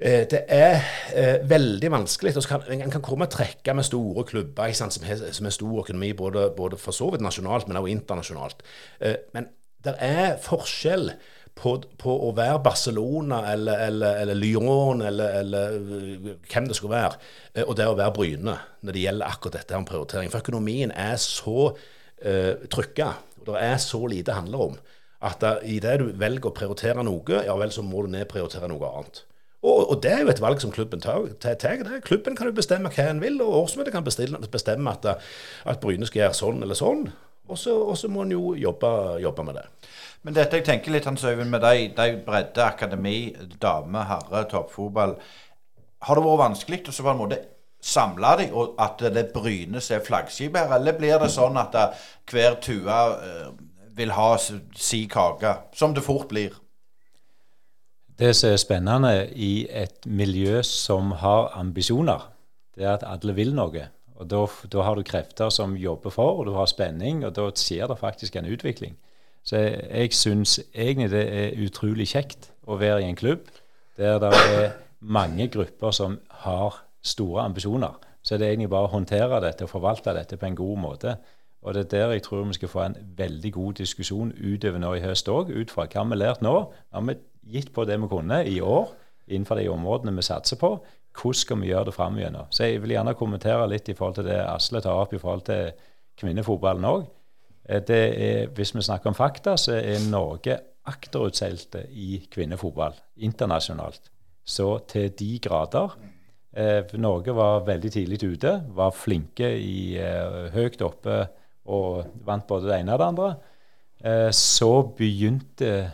[0.00, 0.78] det er
[1.12, 2.32] eh, veldig vanskelig.
[2.48, 5.82] Kan, en kan komme og trekke med store klubber sant, som, har, som har stor
[5.82, 8.64] økonomi, både, både, for så vidt nasjonalt, men også internasjonalt.
[9.04, 9.50] Eh, men
[9.84, 11.12] det er forskjell
[11.60, 16.96] på, på, å være Barcelona eller, eller, eller Lyon eller, eller, eh, hvem det skulle
[16.96, 17.20] være,
[17.52, 20.32] eh, og det å være Bryne når det gjelder akkurat dette om prioritering.
[20.32, 23.10] For økonomien er så uh, trykka,
[23.42, 24.78] og det er så lite det handler om,
[25.28, 28.88] at i det du velger å prioritere noe, ja vel, så må du nedprioritere noe
[28.88, 29.26] annet.
[29.60, 31.26] Og, og, det er jo et valg som klubben tar.
[32.04, 35.20] Klubben kan jo bestemme hva en vil, og årsmøtet kan bestemme at,
[35.68, 37.10] at Bryne skal gjøre sånn eller sånn.
[37.50, 39.66] Og så må en jo jobbe, jobbe, med det.
[40.22, 45.16] Men dette jeg tenker litt, Hans Øyvind, med de, de bredde akademi, dame, herre, toppfotball.
[46.06, 47.40] Har det vært vanskelig å på en måte
[47.84, 50.76] samle dem, og at det Bryne som er flaggskipet her?
[50.78, 51.76] Eller blir det sånn at
[52.30, 53.50] hver tue uh,
[53.96, 56.54] vil ha si kake, som det fort blir?
[58.20, 62.26] Det som er spennende i et miljø som har ambisjoner,
[62.76, 63.86] det er at alle vil noe.
[64.20, 67.86] Og Da har du krefter som jobber for, og du har spenning, og da skjer
[67.86, 68.96] det faktisk en utvikling.
[69.42, 73.48] Så jeg, jeg syns egentlig det er utrolig kjekt å være i en klubb
[73.96, 77.96] der det er mange grupper som har store ambisjoner.
[78.22, 81.16] Så det er egentlig bare å håndtere dette og forvalte dette på en god måte.
[81.62, 84.94] Og det er der jeg tror vi skal få en veldig god diskusjon utover nå
[84.94, 86.54] i høst òg, ut fra hva vi har lært nå.
[86.92, 88.90] Har vi gitt på det vi kunne i år
[89.30, 90.74] innenfor de områdene vi satser på.
[91.16, 92.46] Hvordan skal vi gjøre det framover?
[92.50, 95.46] Så jeg vil gjerne kommentere litt i forhold til det Asle tar opp i forhold
[95.48, 95.72] til
[96.20, 97.08] kvinnefotballen òg.
[97.70, 100.58] Eh, hvis vi snakker om fakta, så er Norge
[100.90, 104.10] akterutseilte i kvinnefotball internasjonalt.
[104.44, 105.94] Så til de grader.
[106.56, 111.28] Eh, Norge var veldig tidlig ute, var flinke i, eh, høyt oppe
[111.66, 113.34] og vant både det ene og det andre.
[114.02, 115.90] Eh, så begynte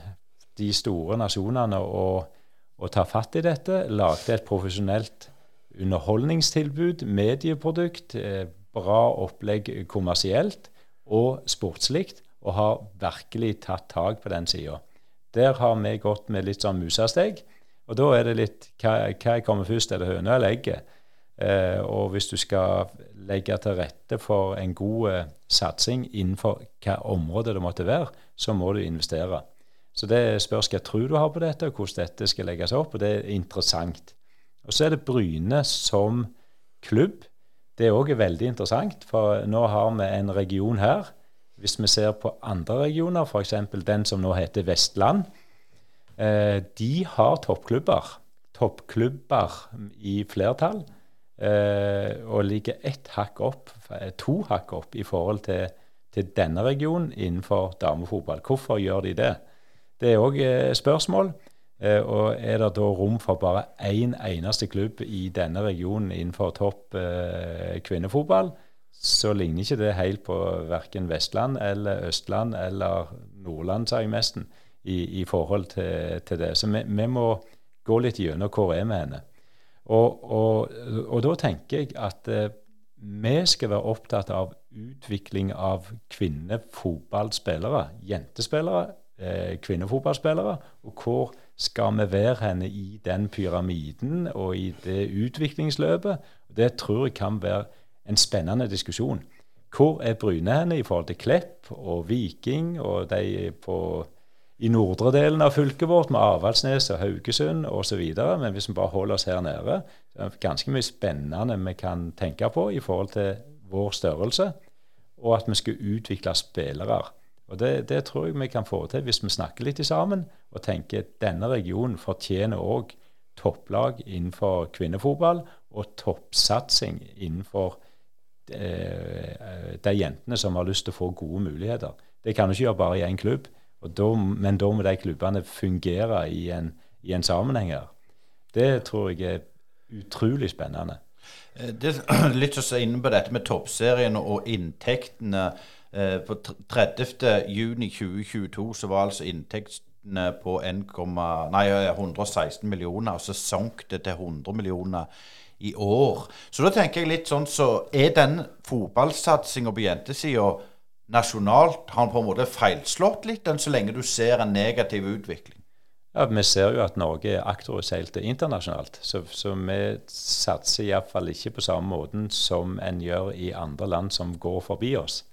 [0.59, 2.07] de store nasjonene å,
[2.77, 3.85] å ta fatt i dette.
[3.93, 5.31] Lagde et profesjonelt
[5.77, 10.71] underholdningstilbud, medieprodukt, eh, bra opplegg kommersielt
[11.07, 12.17] og sportslig,
[12.47, 14.81] og har virkelig tatt tak på den sida.
[15.35, 17.43] Der har vi gått med litt sånn musesteg.
[17.87, 20.87] Og da er det litt hva, hva kommer først, er det høna eller egget?
[21.37, 22.89] Eh, og hvis du skal
[23.29, 28.57] legge til rette for en god eh, satsing innenfor hva område det måtte være, så
[28.57, 29.43] må du investere.
[29.97, 32.95] Så det spørs hva tro du har på dette, og hvordan dette skal legges opp.
[32.95, 34.13] Og det er interessant.
[34.67, 36.27] Og så er det Bryne som
[36.85, 37.25] klubb.
[37.77, 41.13] Det er òg veldig interessant, for nå har vi en region her.
[41.61, 43.55] Hvis vi ser på andre regioner, f.eks.
[43.87, 45.25] den som nå heter Vestland,
[46.21, 48.19] eh, de har toppklubber.
[48.57, 49.57] Toppklubber
[49.97, 50.85] i flertall.
[51.37, 53.73] Eh, og ligger ett hakk opp,
[54.17, 55.69] to hakk opp i forhold til,
[56.13, 58.41] til denne regionen innenfor damefotball.
[58.45, 59.35] Hvorfor gjør de det?
[60.01, 61.33] Det er òg eh, spørsmål.
[61.81, 66.55] Eh, og er det da rom for bare én eneste klubb i denne regionen innenfor
[66.57, 68.51] topp eh, kvinnefotball,
[68.93, 70.37] så ligner ikke det helt på
[70.71, 73.13] verken Vestland eller Østland eller
[73.45, 74.47] Nordland, sa jeg nesten,
[74.85, 76.57] i, i forhold til, til, det.
[76.57, 77.27] Så vi, vi, må
[77.85, 79.21] gå litt gjennom hvor er vi henne.
[79.87, 80.73] Og, og,
[81.09, 82.31] og, da tenker jeg at
[82.97, 88.87] vi skal være opptatt av utvikling av kvinnefotballspillere, jentespillere
[89.19, 96.19] eh, kvinnefotballspillere, og hvor skal vi være henne i den pyramiden og i det utviklingsløpet?
[96.57, 97.65] Det tror jeg kan være
[98.09, 99.23] en spennende diskusjon.
[99.77, 104.07] Hvor er Bryne henne i forhold til Klepp og Viking og de på,
[104.59, 108.03] i nordre delen av fylket vårt med Avaldsnes og Haugesund osv.
[108.17, 111.75] Men hvis vi bare holder oss her nede, så er det ganske mye spennende vi
[111.77, 113.35] kan tenke på i forhold til
[113.71, 114.53] vår størrelse,
[115.19, 117.03] og at vi skal utvikle spillere.
[117.49, 120.63] Og det, det, tror jeg vi kan få til hvis vi snakker litt sammen og
[120.63, 122.95] tenker at denne regionen fortjener òg
[123.37, 127.77] topplag innenfor kvinnefotball og toppsatsing innenfor
[128.49, 131.95] de, de jentene som har lyst til å få gode muligheter.
[132.25, 133.47] Det kan du ikke gjøre bare i én klubb,
[133.87, 137.91] da, men da må de klubbene fungere i en, i en sammenheng her.
[138.55, 139.45] Det tror jeg er
[140.01, 140.99] utrolig spennende.
[141.55, 141.95] Eh, det
[142.41, 145.51] litt å inne på dette med toppserien og inntektene.
[145.97, 146.35] Eh, på
[146.73, 150.83] 30.6.2022 så var altså inntektene på 1,
[151.55, 155.05] nei, 116 millioner, og så sank det til 100 millioner
[155.59, 156.27] i år.
[156.51, 160.59] Så da tenker jeg litt sånn så Er den fotballsatsinga på jentesida
[161.09, 165.07] nasjonalt Har den på en måte feilslått litt, enn så lenge du ser en negativ
[165.09, 165.63] utvikling?
[166.13, 168.99] Ja, Vi ser jo at Norge er akterutseilt internasjonalt.
[169.01, 174.13] Så, så vi satser iallfall ikke på samme måten som en gjør i andre land
[174.13, 175.25] som går forbi oss.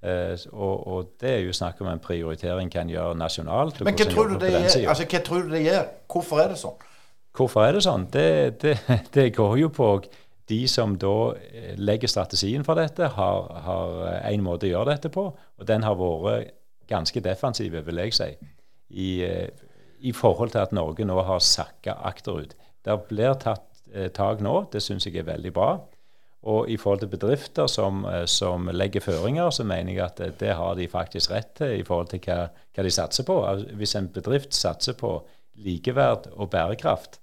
[0.00, 3.82] Uh, og, og, det er jo snakk om en prioritering kan gjøre nasjonalt.
[3.84, 5.82] Men hva tror, det gjør, altså, hva tror du det gjør?
[6.08, 6.86] Hvorfor er det sånn?
[7.36, 8.06] Hvorfor er det sånn?
[8.12, 8.30] Det,
[8.62, 8.78] det,
[9.16, 9.90] det går jo på
[10.50, 14.00] de som da eh, legger strategien for dette, har, har
[14.32, 15.28] en måte å gjøre dette på.
[15.30, 16.56] Og den har vært
[16.90, 18.30] ganske defensiv, vil jeg si,
[18.90, 19.48] i, eh,
[20.00, 22.56] i forhold til at Norge nå har sakka akterut.
[22.84, 25.74] Det blir tatt eh, tak nå, det syns jeg er veldig bra.
[26.42, 30.54] Og i forhold til bedrifter som, eh, som, legger føringer, så mener jeg at det
[30.56, 33.40] har de faktisk rett til i forhold til hva, hva de satser på.
[33.76, 35.18] Hvis en bedrift satser på
[35.60, 37.20] likeverd og bærekraft,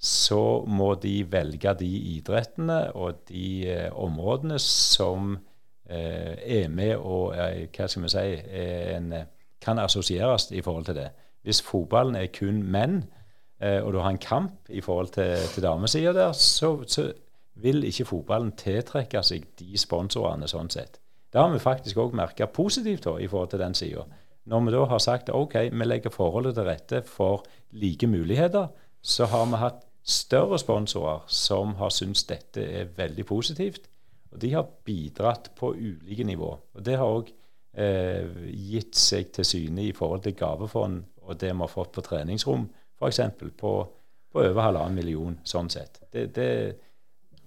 [0.00, 5.34] så må de velge de idrettene og de eh, områdene som
[5.88, 8.26] eh, er med og eh, hva skal vi si,
[8.96, 9.12] en,
[9.60, 11.10] kan assosieres i forhold til det.
[11.42, 13.02] Hvis fotballen er kun menn,
[13.60, 17.12] eh, og du har en kamp i forhold til, til damesida der, så, så,
[17.54, 21.00] vil ikke fotballen tiltrekke seg de sponsorene sånn sett.
[21.30, 24.06] Det har vi faktisk òg merka positivt da, i forhold til den sida.
[24.50, 27.44] Når vi da har sagt OK, vi legger forholdet til rette for
[27.76, 28.70] like muligheter,
[29.02, 33.86] så har vi hatt større sponsorer som har syntes dette er veldig positivt.
[34.32, 36.50] Og de har bidratt på ulike nivå.
[36.74, 37.30] Og det har òg
[37.74, 38.26] eh,
[38.72, 42.66] gitt seg til syne i forhold til gavefond og det vi har fått på treningsrom,
[42.98, 43.20] f.eks.
[43.58, 43.74] På,
[44.32, 46.00] på over halvannen million, sånn sett.
[46.10, 46.48] Det, det,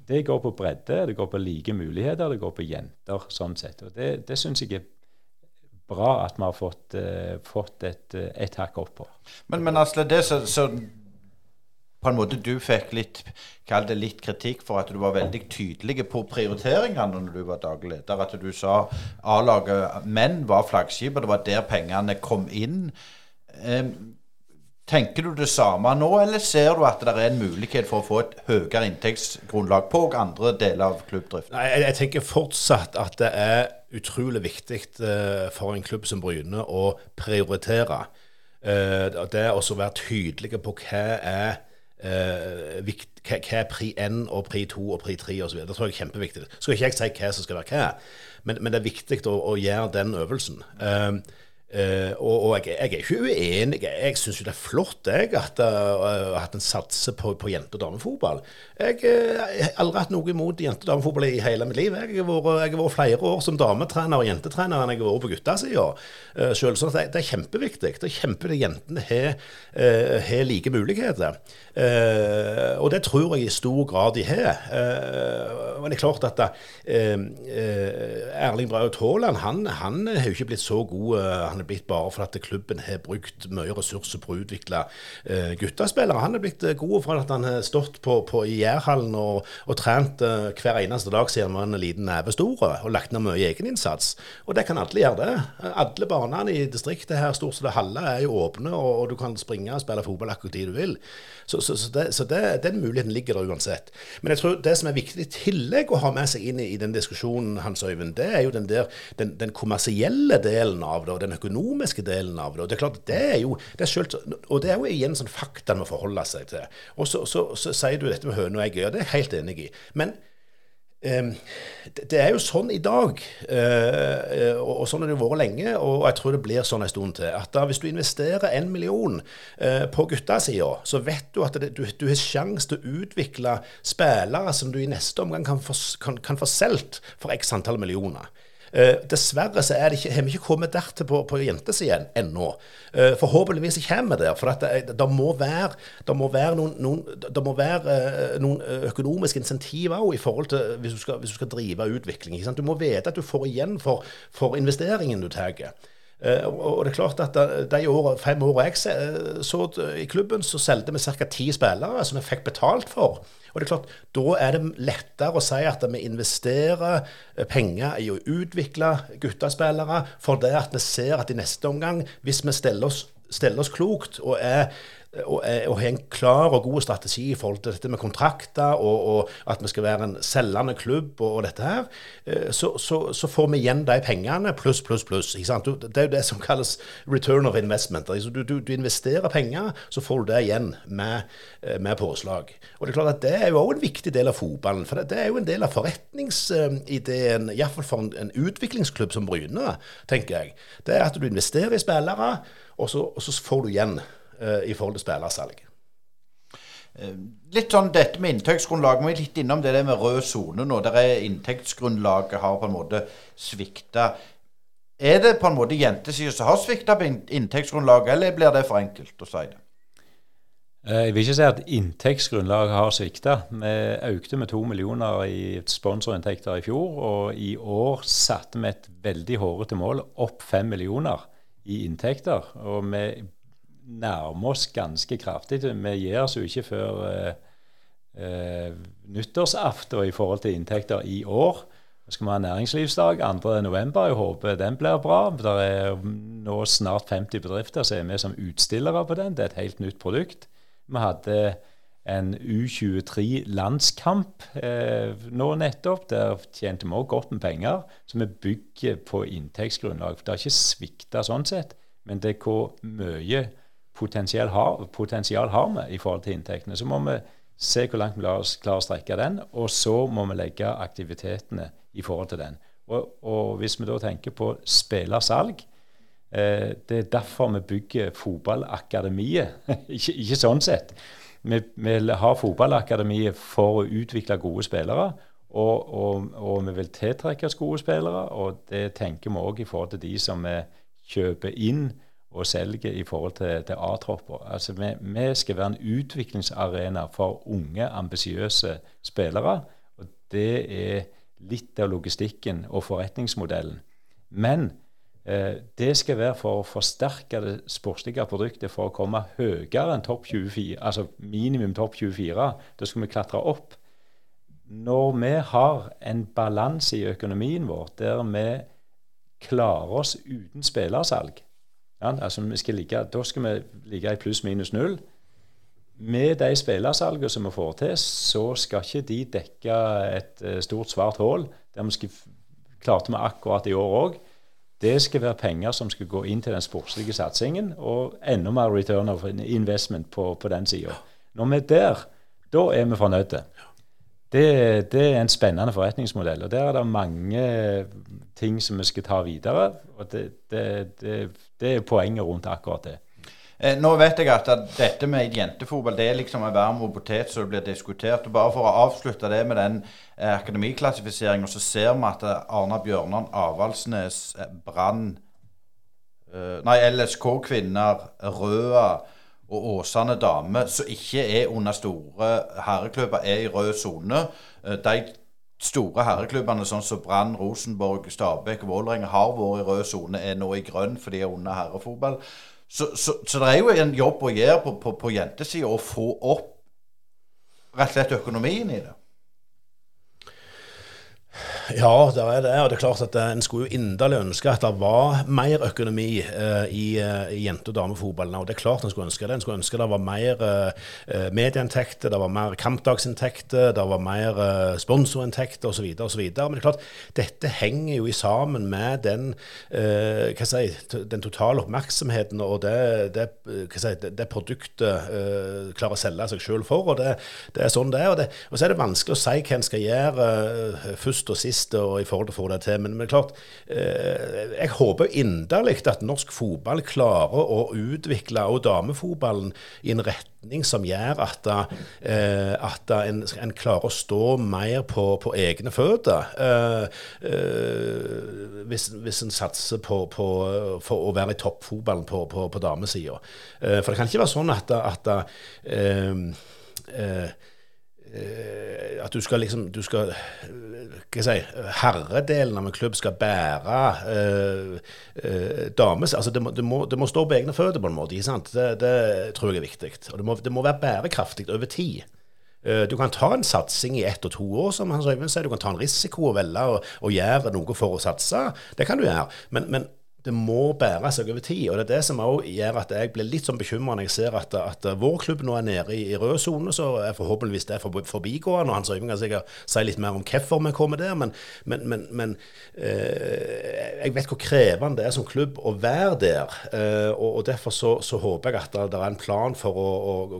[0.07, 3.85] det, går på bredde, det går på like muligheter, det går på jenter, sånn sett.
[3.85, 4.89] Og det, det syns jeg er
[5.89, 9.07] bra at vi har fått, uh, fått et, et hakk opp på.
[9.51, 10.69] Men, men Asle, det så, så
[12.03, 13.21] på en måte du fikk litt
[13.69, 17.61] kall det litt kritikk for at du var veldig tydelig på prioriteringene når du var
[17.63, 18.23] daglig leder.
[18.25, 18.89] At du sa
[19.23, 22.89] A-laget menn var flaggskipet, det var der pengene kom inn.
[23.63, 23.85] Eh,
[24.89, 28.07] tenker du det samme nå, eller ser du at det er en mulighet for å
[28.07, 31.51] få et høyere inntektsgrunnlag på og andre deler av klubbdrift?
[31.53, 33.61] Nei, jeg, jeg, tenker fortsatt at det er
[33.95, 38.05] utrolig viktig uh, for en klubb som Bryne å prioritere.
[38.63, 41.61] Uh, det å være tydelige på hva er
[42.03, 45.61] eh, hva, er pri 1 og pri 2 og pri 3 osv.
[45.63, 46.43] Det tror jeg er kjempeviktig.
[46.59, 47.87] Skal ikke jeg si hva som skal være hva,
[48.43, 50.59] men, men det er viktig å, å gjøre den øvelsen.
[50.79, 51.21] Um,
[51.73, 53.79] Uh, og, og jeg, jeg, er ikke uenig.
[53.81, 57.79] Jeg, syns jo det er flott jeg, at, uh, at en satser på, på jente-
[57.79, 58.43] og damefotball.
[58.77, 61.97] Jeg, uh, har aldri hatt noe imot jente- og damefotball i hele mitt liv.
[61.97, 65.87] Jeg har vært, flere år som dametrener og jentetrener enn jeg har vært på guttasida
[65.95, 66.77] uh, sjøl.
[66.77, 67.95] Så det, det, er kjempeviktig.
[67.97, 69.01] Det er kjempeviktig at jentene
[70.27, 71.39] har like muligheter.
[72.83, 74.59] og det tror jeg i stor grad de har.
[75.81, 76.39] men det er klart at
[76.85, 81.17] Erling Braut Haaland han, han har jo ikke blitt så god.
[81.49, 86.21] han er blitt bare fordi klubben har brukt mye ressurser på å utvikle uh, guttespillere.
[86.23, 89.47] Han er blitt uh, god for at han har stått på, på i Jærhallen og,
[89.67, 93.13] og trent uh, hver eneste dag siden han var en liten neve stor, og lagt
[93.15, 94.13] ned mye egeninnsats.
[94.47, 95.71] Og det kan alle gjøre, det.
[95.73, 99.35] Alle banene i distriktet her, stort sett halve, er jo åpne, og, og, du kan
[99.39, 100.97] springe og spille fotball akkurat tid du vil.
[101.45, 103.91] Så, så, så, det, så det, den muligheten ligger der uansett.
[104.21, 106.69] Men jeg tror det som er viktig i tillegg å ha med seg inn i,
[106.73, 108.87] i den diskusjonen, Hans Øyvind, det er jo den der
[109.19, 111.52] den, den kommersielle delen av det, og den økonomiske
[112.03, 112.63] delen av det.
[112.63, 115.15] Og det er klart, det er jo det er selv, Og det er jo igjen
[115.15, 116.67] sånn fakta man må forholde seg til.
[116.97, 119.15] Og så, så, så, sier du dette med høne og egg, og det er jeg
[119.17, 119.71] helt enig i.
[119.93, 120.15] Men
[121.03, 121.33] Um,
[121.99, 123.17] det er jo sånn i dag,
[123.49, 126.91] uh, og, og, sånn har det vært lenge, og jeg tror det blir sånn en
[126.91, 131.41] stund til, at da, hvis du investerer en million uh, på guttasida, så vet du
[131.43, 135.43] at det, du, du, har sjanse til å utvikle spillere som du i neste omgang
[135.43, 138.31] kan få, kan, kan få solgt for x antall millioner.
[138.73, 142.53] Uh, dessverre så ikke, har vi ikke kommet dertil på, på jentesiden ennå.
[142.89, 144.33] Uh, forhåpentligvis kommer vi der.
[144.39, 145.75] For det, det, må være,
[146.07, 150.77] det må være noen, noen, det må være, uh, noen økonomiske insentiver i forhold til
[150.81, 152.41] hvis du skal, hvis du skal drive utvikling.
[152.57, 155.53] Du må vite at du får igjen for, for investeringen du tar.
[156.23, 157.35] Uh, og det er klart at
[157.71, 159.65] De årene, fem årene jeg så
[159.99, 161.27] i klubben, så solgte vi ca.
[161.27, 163.23] ti spillere som vi fikk betalt for.
[163.53, 167.03] Og det er klart, Da er det lettere å si at vi investerer
[167.37, 172.53] eh, penger i å utvikle guttespillere, at vi ser at i neste omgang, hvis vi
[172.53, 174.73] steller oss, steller oss klokt og er
[175.21, 179.07] og, ha har en klar og god strategi i forhold til dette med kontrakter, og,
[179.13, 181.83] og at vi skal være en selgende klubb og, og dette her,
[182.25, 185.35] eh, så, så, så, får vi igjen de pengene pluss, pluss, pluss.
[185.37, 188.09] Det er jo det som kalles return of investment.
[188.09, 191.29] Altså, du, du, du, investerer penger, så får du det igjen med,
[191.61, 192.49] eh, med, påslag.
[192.79, 194.87] Og Det er klart at det er jo òg en viktig del av fotballen.
[194.89, 199.29] For det, det er jo en del av forretningsideen, iallfall for en, en utviklingsklubb som
[199.29, 199.77] Bryne,
[200.09, 200.57] tenker jeg.
[200.87, 202.33] Det er at du investerer i spillere,
[202.81, 203.97] og så, og så får du igjen
[204.41, 205.63] i forhold til spillersalg.
[206.93, 207.13] Eh,
[207.55, 209.01] litt sånn dette med inntektsgrunnlag.
[209.01, 210.77] Vi er litt innom det med rød sone nå.
[210.85, 213.03] Der er inntektsgrunnlaget har på en måte
[213.39, 214.13] svikta.
[215.01, 218.77] Er det på en måte jentesida som har svikta på inntektsgrunnlaget, eller blir det for
[218.77, 219.59] enkelt å si det?
[220.85, 223.37] Eh, jeg vil ikke si at inntektsgrunnlaget har svikta.
[223.49, 223.75] Vi
[224.13, 229.41] økte med to millioner i sponsorinntekter i fjor, og i år satte vi et veldig
[229.41, 231.25] hårete mål, opp fem millioner
[231.65, 232.53] i inntekter.
[232.61, 233.07] Og vi
[233.87, 235.63] nærmer oss ganske kraftig.
[235.63, 237.33] Vi gir oss jo ikke før eh,
[238.17, 238.71] eh,
[239.13, 241.65] nyttårsaften i forhold til inntekter i år.
[242.03, 243.99] Så skal vi ha næringslivsdag 2.11.
[243.99, 245.19] Jeg håper den blir bra.
[245.39, 249.37] Det er nå snart 50 bedrifter som er med som utstillere på den.
[249.37, 250.49] Det er et helt nytt produkt.
[250.87, 251.55] Vi hadde
[252.03, 256.09] en U23-landskamp eh, nå nettopp.
[256.11, 257.81] Der tjente vi òg godt med penger.
[258.05, 260.19] Så vi bygger på inntektsgrunnlag.
[260.19, 263.47] Det har ikke svikta sånn sett, men det er hvor mye
[263.93, 266.77] potensial har, potensial har vi i forhold til inntektene.
[266.77, 267.17] Så må vi
[267.57, 272.01] se hvor langt vi klarer å strekke den, og så må vi legge aktivitetene i
[272.01, 272.57] forhold til den.
[272.87, 275.61] Og, og hvis vi da tenker på spillersalg
[276.35, 279.69] eh, Det er derfor vi bygger fotballakademiet.
[279.87, 280.91] ikke, ikke sånn sett
[281.43, 285.11] vi, vi har fotballakademiet for å utvikle gode spillere.
[285.53, 289.67] Og, og, og, vi vil tiltrekke oss gode spillere, og det tenker vi òg i
[289.69, 290.55] forhold til de som vi
[291.13, 291.91] kjøper inn
[292.33, 294.43] og selger i forhold til, til A-tropper.
[294.51, 299.61] Altså vi, vi, skal være en utviklingsarena for unge, ambisiøse spillere.
[299.97, 300.53] og Det
[300.83, 301.03] er
[301.39, 303.79] litt av logistikken og forretningsmodellen.
[304.29, 304.71] Men
[305.25, 310.03] Eh, det skal være for å forsterke det sportslige produktet for å komme høyere enn
[310.03, 312.49] topp 24, altså minimum topp 24.
[312.79, 313.77] Da skal vi klatre opp.
[314.67, 318.45] Når vi har en balanse i økonomien vår der vi
[319.47, 321.39] klarer oss uten spillersalg,
[322.03, 323.53] altså vi skal ligge, da skal vi
[323.95, 324.99] ligge i pluss minus null.
[325.97, 329.79] Med de spillersalgene som vi får til, så skal ikke de dekke
[330.17, 331.47] et uh, stort svart hull.
[331.75, 332.09] Det vi
[332.83, 334.17] klarte vi akkurat i år òg.
[334.81, 338.73] Det skal være penger som skal gå inn til den sportslige satsingen, og enda mer
[338.73, 340.97] return of investment på, på den sida.
[341.33, 342.03] Når vi er der,
[342.53, 343.43] da er vi fornøyde.
[344.33, 346.43] Det, det, er en spennende forretningsmodell.
[346.43, 347.85] og Der er det mange
[348.35, 349.71] ting som vi skal ta videre.
[349.97, 351.29] og Det, det,
[351.61, 352.97] det er poenget rundt akkurat det.
[353.59, 357.47] Eh, nå vet jeg at, dette med jentefotball det er liksom en varm potet som
[357.47, 358.25] blir diskutert.
[358.25, 359.77] og Bare for å avslutte det med den
[360.17, 365.13] eh, akademiklassifiseringen, så ser vi at eh, Arna Bjørnan Avaldsnes, eh, Brann
[366.33, 369.03] Nei, LSK Kvinner, Røa
[369.53, 372.29] og Åsane Dame, som ikke er under store
[372.65, 374.27] herreklubber, er i rød sone.
[374.65, 375.03] Eh, de
[375.63, 380.35] store herreklubbene sånn som Brann, Rosenborg, Stabæk og Vålerenga har vært i rød sone, er
[380.39, 382.19] nå i grønn fordi de er under herrefotball.
[382.67, 385.77] Så, så, så, det er jo en jobb å gjøre på, på, på jentesida å
[385.77, 386.49] få opp
[387.77, 388.93] rett og slett økonomien i det.
[391.71, 392.53] Ja, det er det.
[392.59, 396.19] Og det er klart at en skulle jo inderlig ønske at det var mer økonomi
[396.19, 398.35] eh, i, eh, i jente- og damefotballen.
[398.35, 399.37] Og det er klart en skulle ønske det.
[399.37, 404.41] En skulle ønske det var mer eh, medieinntekter, det var mer kampdagsinntekter, det var mer
[404.43, 405.87] eh, sponsorinntekter osv.
[406.03, 406.19] osv.
[406.19, 406.83] Men det er klart,
[407.15, 409.31] dette henger jo i sammen med den,
[409.71, 413.29] eh, hva si, den totale oppmerksomheten og det, det,
[413.77, 416.91] si, det, det produktet eh, klarer å selge seg sjøl for.
[416.91, 417.15] og det,
[417.55, 418.11] det, er sånn det er.
[418.11, 421.39] Og, og, så er det vanskelig å si hva en skal gjøre eh, først og
[421.39, 422.81] sist sist og i forhold til å få det til.
[422.83, 423.33] Men, men klart,
[423.67, 430.65] eh, jeg håper inderlig at norsk fotball klarer å utvikle og damefotballen i en retning
[430.67, 431.47] som gjør at,
[432.01, 436.33] eh, at en, en, klarer å stå mer på, på egne føtter.
[436.47, 436.83] Eh,
[437.29, 440.27] eh, hvis, hvis, en satser på, på,
[440.83, 443.21] for å være i toppfotballen på, på, på damesida.
[443.61, 445.03] Eh, for det kan ikke være sånn at, at
[445.63, 446.13] eh,
[449.03, 450.13] at du skal liksom du skal
[451.21, 451.35] si,
[451.81, 457.25] herredelen av en klubb skal bære eh, dames altså det må, det, det må, stå
[457.29, 458.17] på egne føtter, på en måte.
[458.17, 458.95] Det, det,
[459.37, 459.91] tror jeg er viktig.
[460.11, 462.03] Og det må, det må være bærekraftig over tid.
[462.63, 465.43] Uh, du kan ta en satsing i ett og to år, som Hans Øyvind sier.
[465.43, 466.63] Du kan ta en risiko og velge
[467.03, 468.45] å gjøre noe for å satse.
[468.79, 469.27] Det kan du gjøre.
[469.51, 469.89] Men, men
[470.23, 471.65] det må bære seg over tid.
[471.69, 474.13] og Det er det som også gjør at jeg blir litt sånn bekymra når jeg
[474.15, 476.71] ser at, at, vår klubb nå er nede i, i rød sone.
[476.75, 478.71] Så er forhåpentligvis det for, forbigående.
[478.71, 481.17] og Hans Øyvind kan sikkert si litt mer om hvorfor vi kommer der.
[481.19, 481.33] Men,
[481.67, 482.35] men, men, men
[482.77, 486.55] eh, jeg vet hvor krevende det er som klubb å være der.
[486.71, 489.75] Eh, og, og, Derfor så, så, håper jeg at det, det, er en plan for
[489.75, 489.89] å,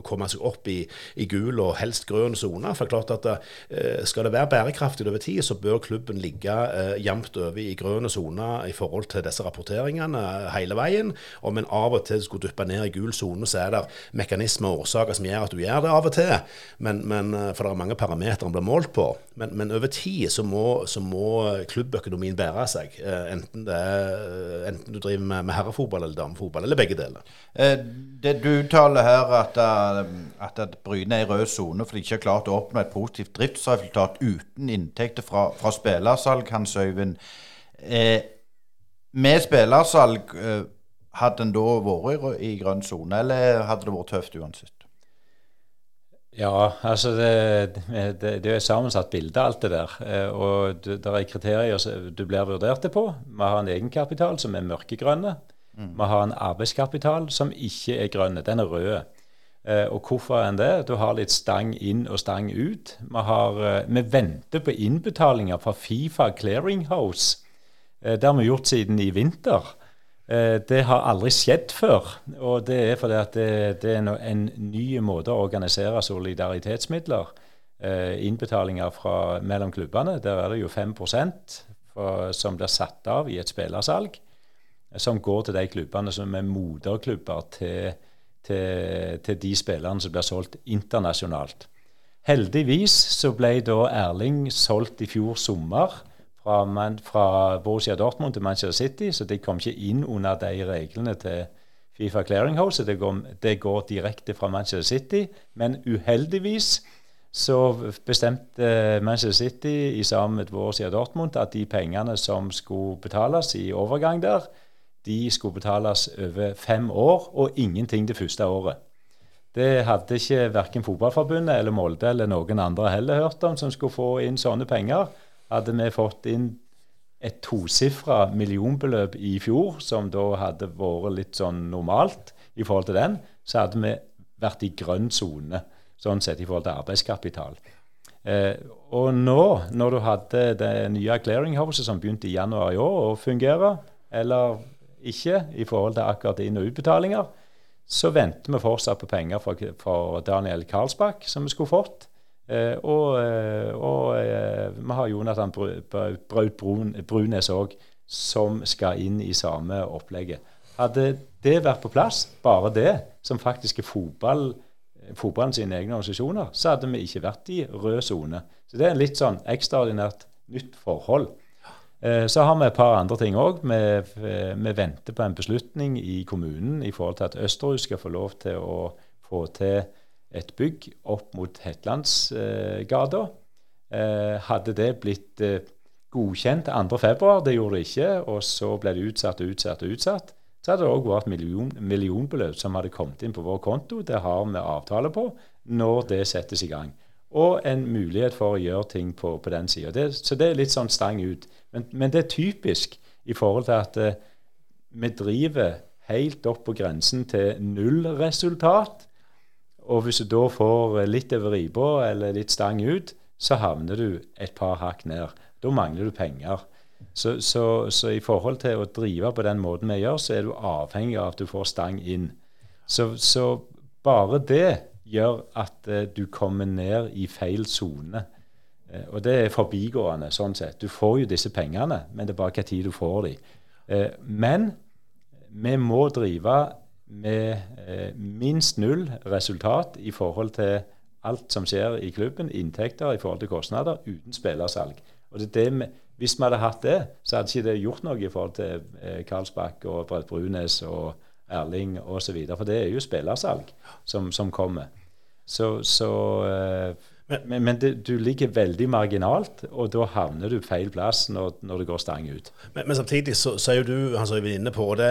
[0.06, 0.80] komme seg opp i,
[1.20, 2.72] i, gul og helst grønn sone.
[2.78, 6.96] For klart at eh, skal det være bærekraftig over tid, så bør klubben ligge eh,
[7.04, 11.12] jevnt over i grønn sone i forhold til disse rapporteringene rapporteringene hele veien.
[11.42, 14.72] Om en av og til skulle duppe ned i gul sone, så er det mekanismer
[14.72, 16.34] og årsaker som gjør at du gjør det av og til.
[16.78, 19.16] Men, men, eh, for det er mange parametere en blir målt på.
[19.36, 22.98] Men, men over tid så må, så må, klubbøkonomien bære seg.
[23.00, 27.24] Eh, enten, er, eh, enten du driver med, med herrefotball eller damefotball, eller begge deler.
[27.54, 32.16] Det du uttaler her at, at, at Bryne er i rød sone fordi de ikke
[32.16, 37.18] har klart å oppnå et positivt driftsresultat uten inntekter fra, fra spillersalg, Hans Øyvind.
[37.84, 38.33] Eh,
[39.14, 40.64] med spillersalg, eh,
[41.20, 44.72] hadde en da vært i grønn sone, eller hadde det vært tøft uansett?
[46.34, 47.82] Ja, altså det,
[48.18, 49.92] det, det er et sammensatt bilde, alt det der.
[50.02, 53.04] Eh, og det, er kriterier du blir vurdert på.
[53.26, 55.36] Vi har en egenkapital som er mørkegrønne.
[55.78, 55.92] Mm.
[55.94, 58.42] Vi har en arbeidskapital som ikke er grønne.
[58.42, 59.06] Den er rød.
[59.64, 60.88] Eh, og hvorfor enn det?
[60.90, 62.96] Du har litt stang inn og stang ut.
[62.98, 67.43] Vi, har, vi venter på innbetalinger fra Fifa Clearinghouse.
[68.04, 69.72] Eh, det har vi gjort siden i vinter.
[70.28, 72.12] Eh, det har aldri skjedd før.
[72.38, 73.48] Og det er fordi at det,
[73.82, 77.32] det er en ny måte å organisere solidaritetsmidler
[77.80, 80.18] eh, Innbetalinger fra, mellom klubbene.
[80.22, 80.94] Der er det jo 5
[81.94, 84.16] for, som blir satt av i et spillersalg,
[84.96, 87.94] som går til de klubbene som er moderklubber til
[88.44, 91.68] til, til de spillerne som blir solgt internasjonalt.
[92.28, 95.92] Heldigvis så ble da Erling solgt i fjor sommer
[96.44, 100.66] fra, man, fra Borussia Dortmund til Manchester City, så de kom ikke inn under de
[100.68, 101.46] reglene til
[101.96, 102.84] Fifa Clearinghouse.
[102.86, 105.24] Det går, det går direkte fra Manchester City.
[105.54, 106.82] Men uheldigvis
[107.32, 107.74] så
[108.06, 113.72] bestemte Manchester City i sammen med Borussia Dortmund at de pengene som skulle betales i
[113.72, 114.46] overgang der,
[115.06, 118.76] de skulle betales over fem år, og ingenting det første året.
[119.54, 123.94] Det hadde ikke verken Fotballforbundet eller Molde eller noen andre heller hørt om som skulle
[123.94, 125.06] få inn sånne penger.
[125.52, 126.48] Hadde vi fått inn
[127.24, 132.98] et tosifra millionbeløp i fjor, som da hadde vært litt sånn normalt i forhold til
[132.98, 133.94] den, så hadde vi
[134.44, 135.62] vært i grønn sone
[136.00, 137.56] sånn sett i forhold til arbeidskapital.
[138.24, 138.56] Eh,
[138.96, 139.44] og nå,
[139.76, 143.76] når du hadde det nye clearinghouset som begynte i januar i år å fungere,
[144.14, 144.58] eller
[145.04, 147.28] ikke i forhold til akkurat inn- og utbetalinger.
[147.84, 152.08] Så venter vi fortsatt på penger fra, for Daniel Karlsbakk, som vi skulle fått.
[152.48, 156.64] Eh, og, eh, og eh, vi har Jonathan Braut
[157.08, 160.44] Brunes òg, som skal inn i samme opplegget.
[160.76, 161.06] Hadde
[161.44, 162.92] det vært på plass, bare det,
[163.24, 164.50] som faktisk er fotball,
[165.16, 168.42] fotballen sine egne organisasjoner, så hadde vi ikke vært i rød sone.
[168.68, 171.30] Så det er en litt sånn ekstraordinært nytt forhold.
[172.04, 173.62] Så har vi et par andre ting òg.
[173.64, 173.78] Vi,
[174.20, 178.34] vi, venter på en beslutning i kommunen i forhold til at Østerhus skal få lov
[178.42, 178.90] til å
[179.24, 179.86] få til
[180.34, 183.22] et bygg opp mot Hetlandsgata.
[183.94, 185.60] Eh, hadde det blitt eh,
[186.14, 190.34] godkjent 2.2., det gjorde det ikke, og så ble det utsatt og utsatt og utsatt,
[190.64, 194.00] så hadde det òg vært million, millionbeløp som hadde kommet inn på vår konto.
[194.02, 195.28] Det har vi avtale på
[195.74, 196.92] når det settes i gang
[197.34, 200.06] og en mulighet for å gjøre ting på, på den sida.
[200.14, 201.48] Så det er litt sånn stang ut.
[201.74, 202.94] Men, men, det er typisk
[203.26, 204.20] i forhold til at eh,
[204.94, 205.80] vi driver
[206.10, 209.08] helt opp på grensen til nullresultat.
[209.90, 214.08] Og hvis du da får litt over ripa eller litt stang ut, så havner du
[214.40, 215.34] et par hakk ned.
[215.60, 216.64] Da mangler du penger.
[217.12, 220.46] Så, så, så, i forhold til å drive på den måten vi gjør, så er
[220.46, 222.30] du avhengig av at du får stang inn.
[222.86, 223.48] Så, så
[224.04, 224.70] bare det
[225.08, 228.24] gjør at eh, du kommer ned i feil sone.
[228.90, 230.80] Eh, og det er forbigående sånn sett.
[230.80, 233.52] Du får jo disse pengene, men det er bare hva tid du får dem.
[233.86, 234.70] Eh, men
[235.54, 236.56] vi må drive
[237.14, 240.80] med minst null resultat i forhold til
[241.24, 244.98] alt som skjer i klubben, inntekter i forhold til kostnader, uten spillersalg.
[245.30, 245.86] Og det det med,
[246.16, 249.22] hvis vi hadde hatt det, så hadde ikke det gjort noe i forhold til eh,
[249.26, 251.14] Karlsbakk og Brett Brunes og
[251.50, 252.36] Erling osv.
[252.56, 253.72] For det er jo spillersalg
[254.04, 254.92] som, som kommer.
[255.46, 256.10] Så, så
[257.30, 261.56] uh, men, men det, du ligger veldig marginalt, og da havner du feil plass når,
[261.64, 262.50] når det går stang ut.
[262.74, 265.10] Men, men samtidig så, så, er jo du han som er inne på, og det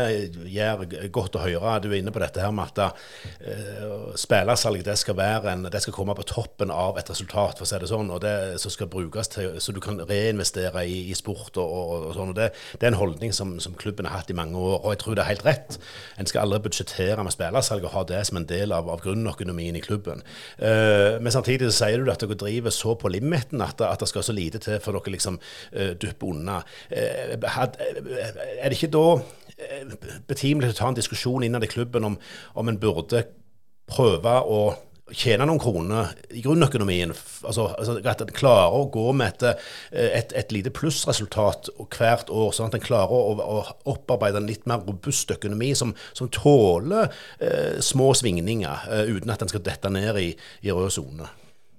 [0.53, 4.97] gjør godt å høre, du er inne på dette her med at uh, spillersalg det
[5.01, 7.89] skal, være en, det skal komme på toppen av et resultat, for å si det
[7.89, 11.65] sånn, og det som skal brukes til, så du kan reinvestere i, i sport og,
[11.65, 12.33] og, og, sånn.
[12.33, 14.93] og det, det, er en holdning som, som, klubben har hatt i mange år, og
[14.93, 15.79] jeg tror det er helt rett.
[16.21, 19.75] En skal aldri budsjettere med spillersalg og ha det som en del av, av grunnøkonomien
[19.79, 20.21] i klubben.
[20.61, 24.09] Uh, men samtidig så sier du at dere driver så på limiten at, at det
[24.11, 26.59] skal så lite til for dere liksom uh, dupper unna.
[26.91, 29.07] Uh, er det ikke da
[30.27, 32.17] betimelig å ta en diskusjon innad i klubben om,
[32.59, 33.21] om en burde
[33.87, 34.63] prøve å
[35.11, 37.11] tjene noen kroner i grunnøkonomien.
[37.43, 42.53] Altså, altså At en klarer å gå med et, et, et lite plussresultat hvert år,
[42.55, 43.59] sånn at en klarer å, å,
[43.93, 49.43] opparbeide en litt mer robust økonomi som, som tåler eh, små svingninger, eh, uten at
[49.43, 50.31] en skal dette ned i,
[50.63, 51.29] i rød sone.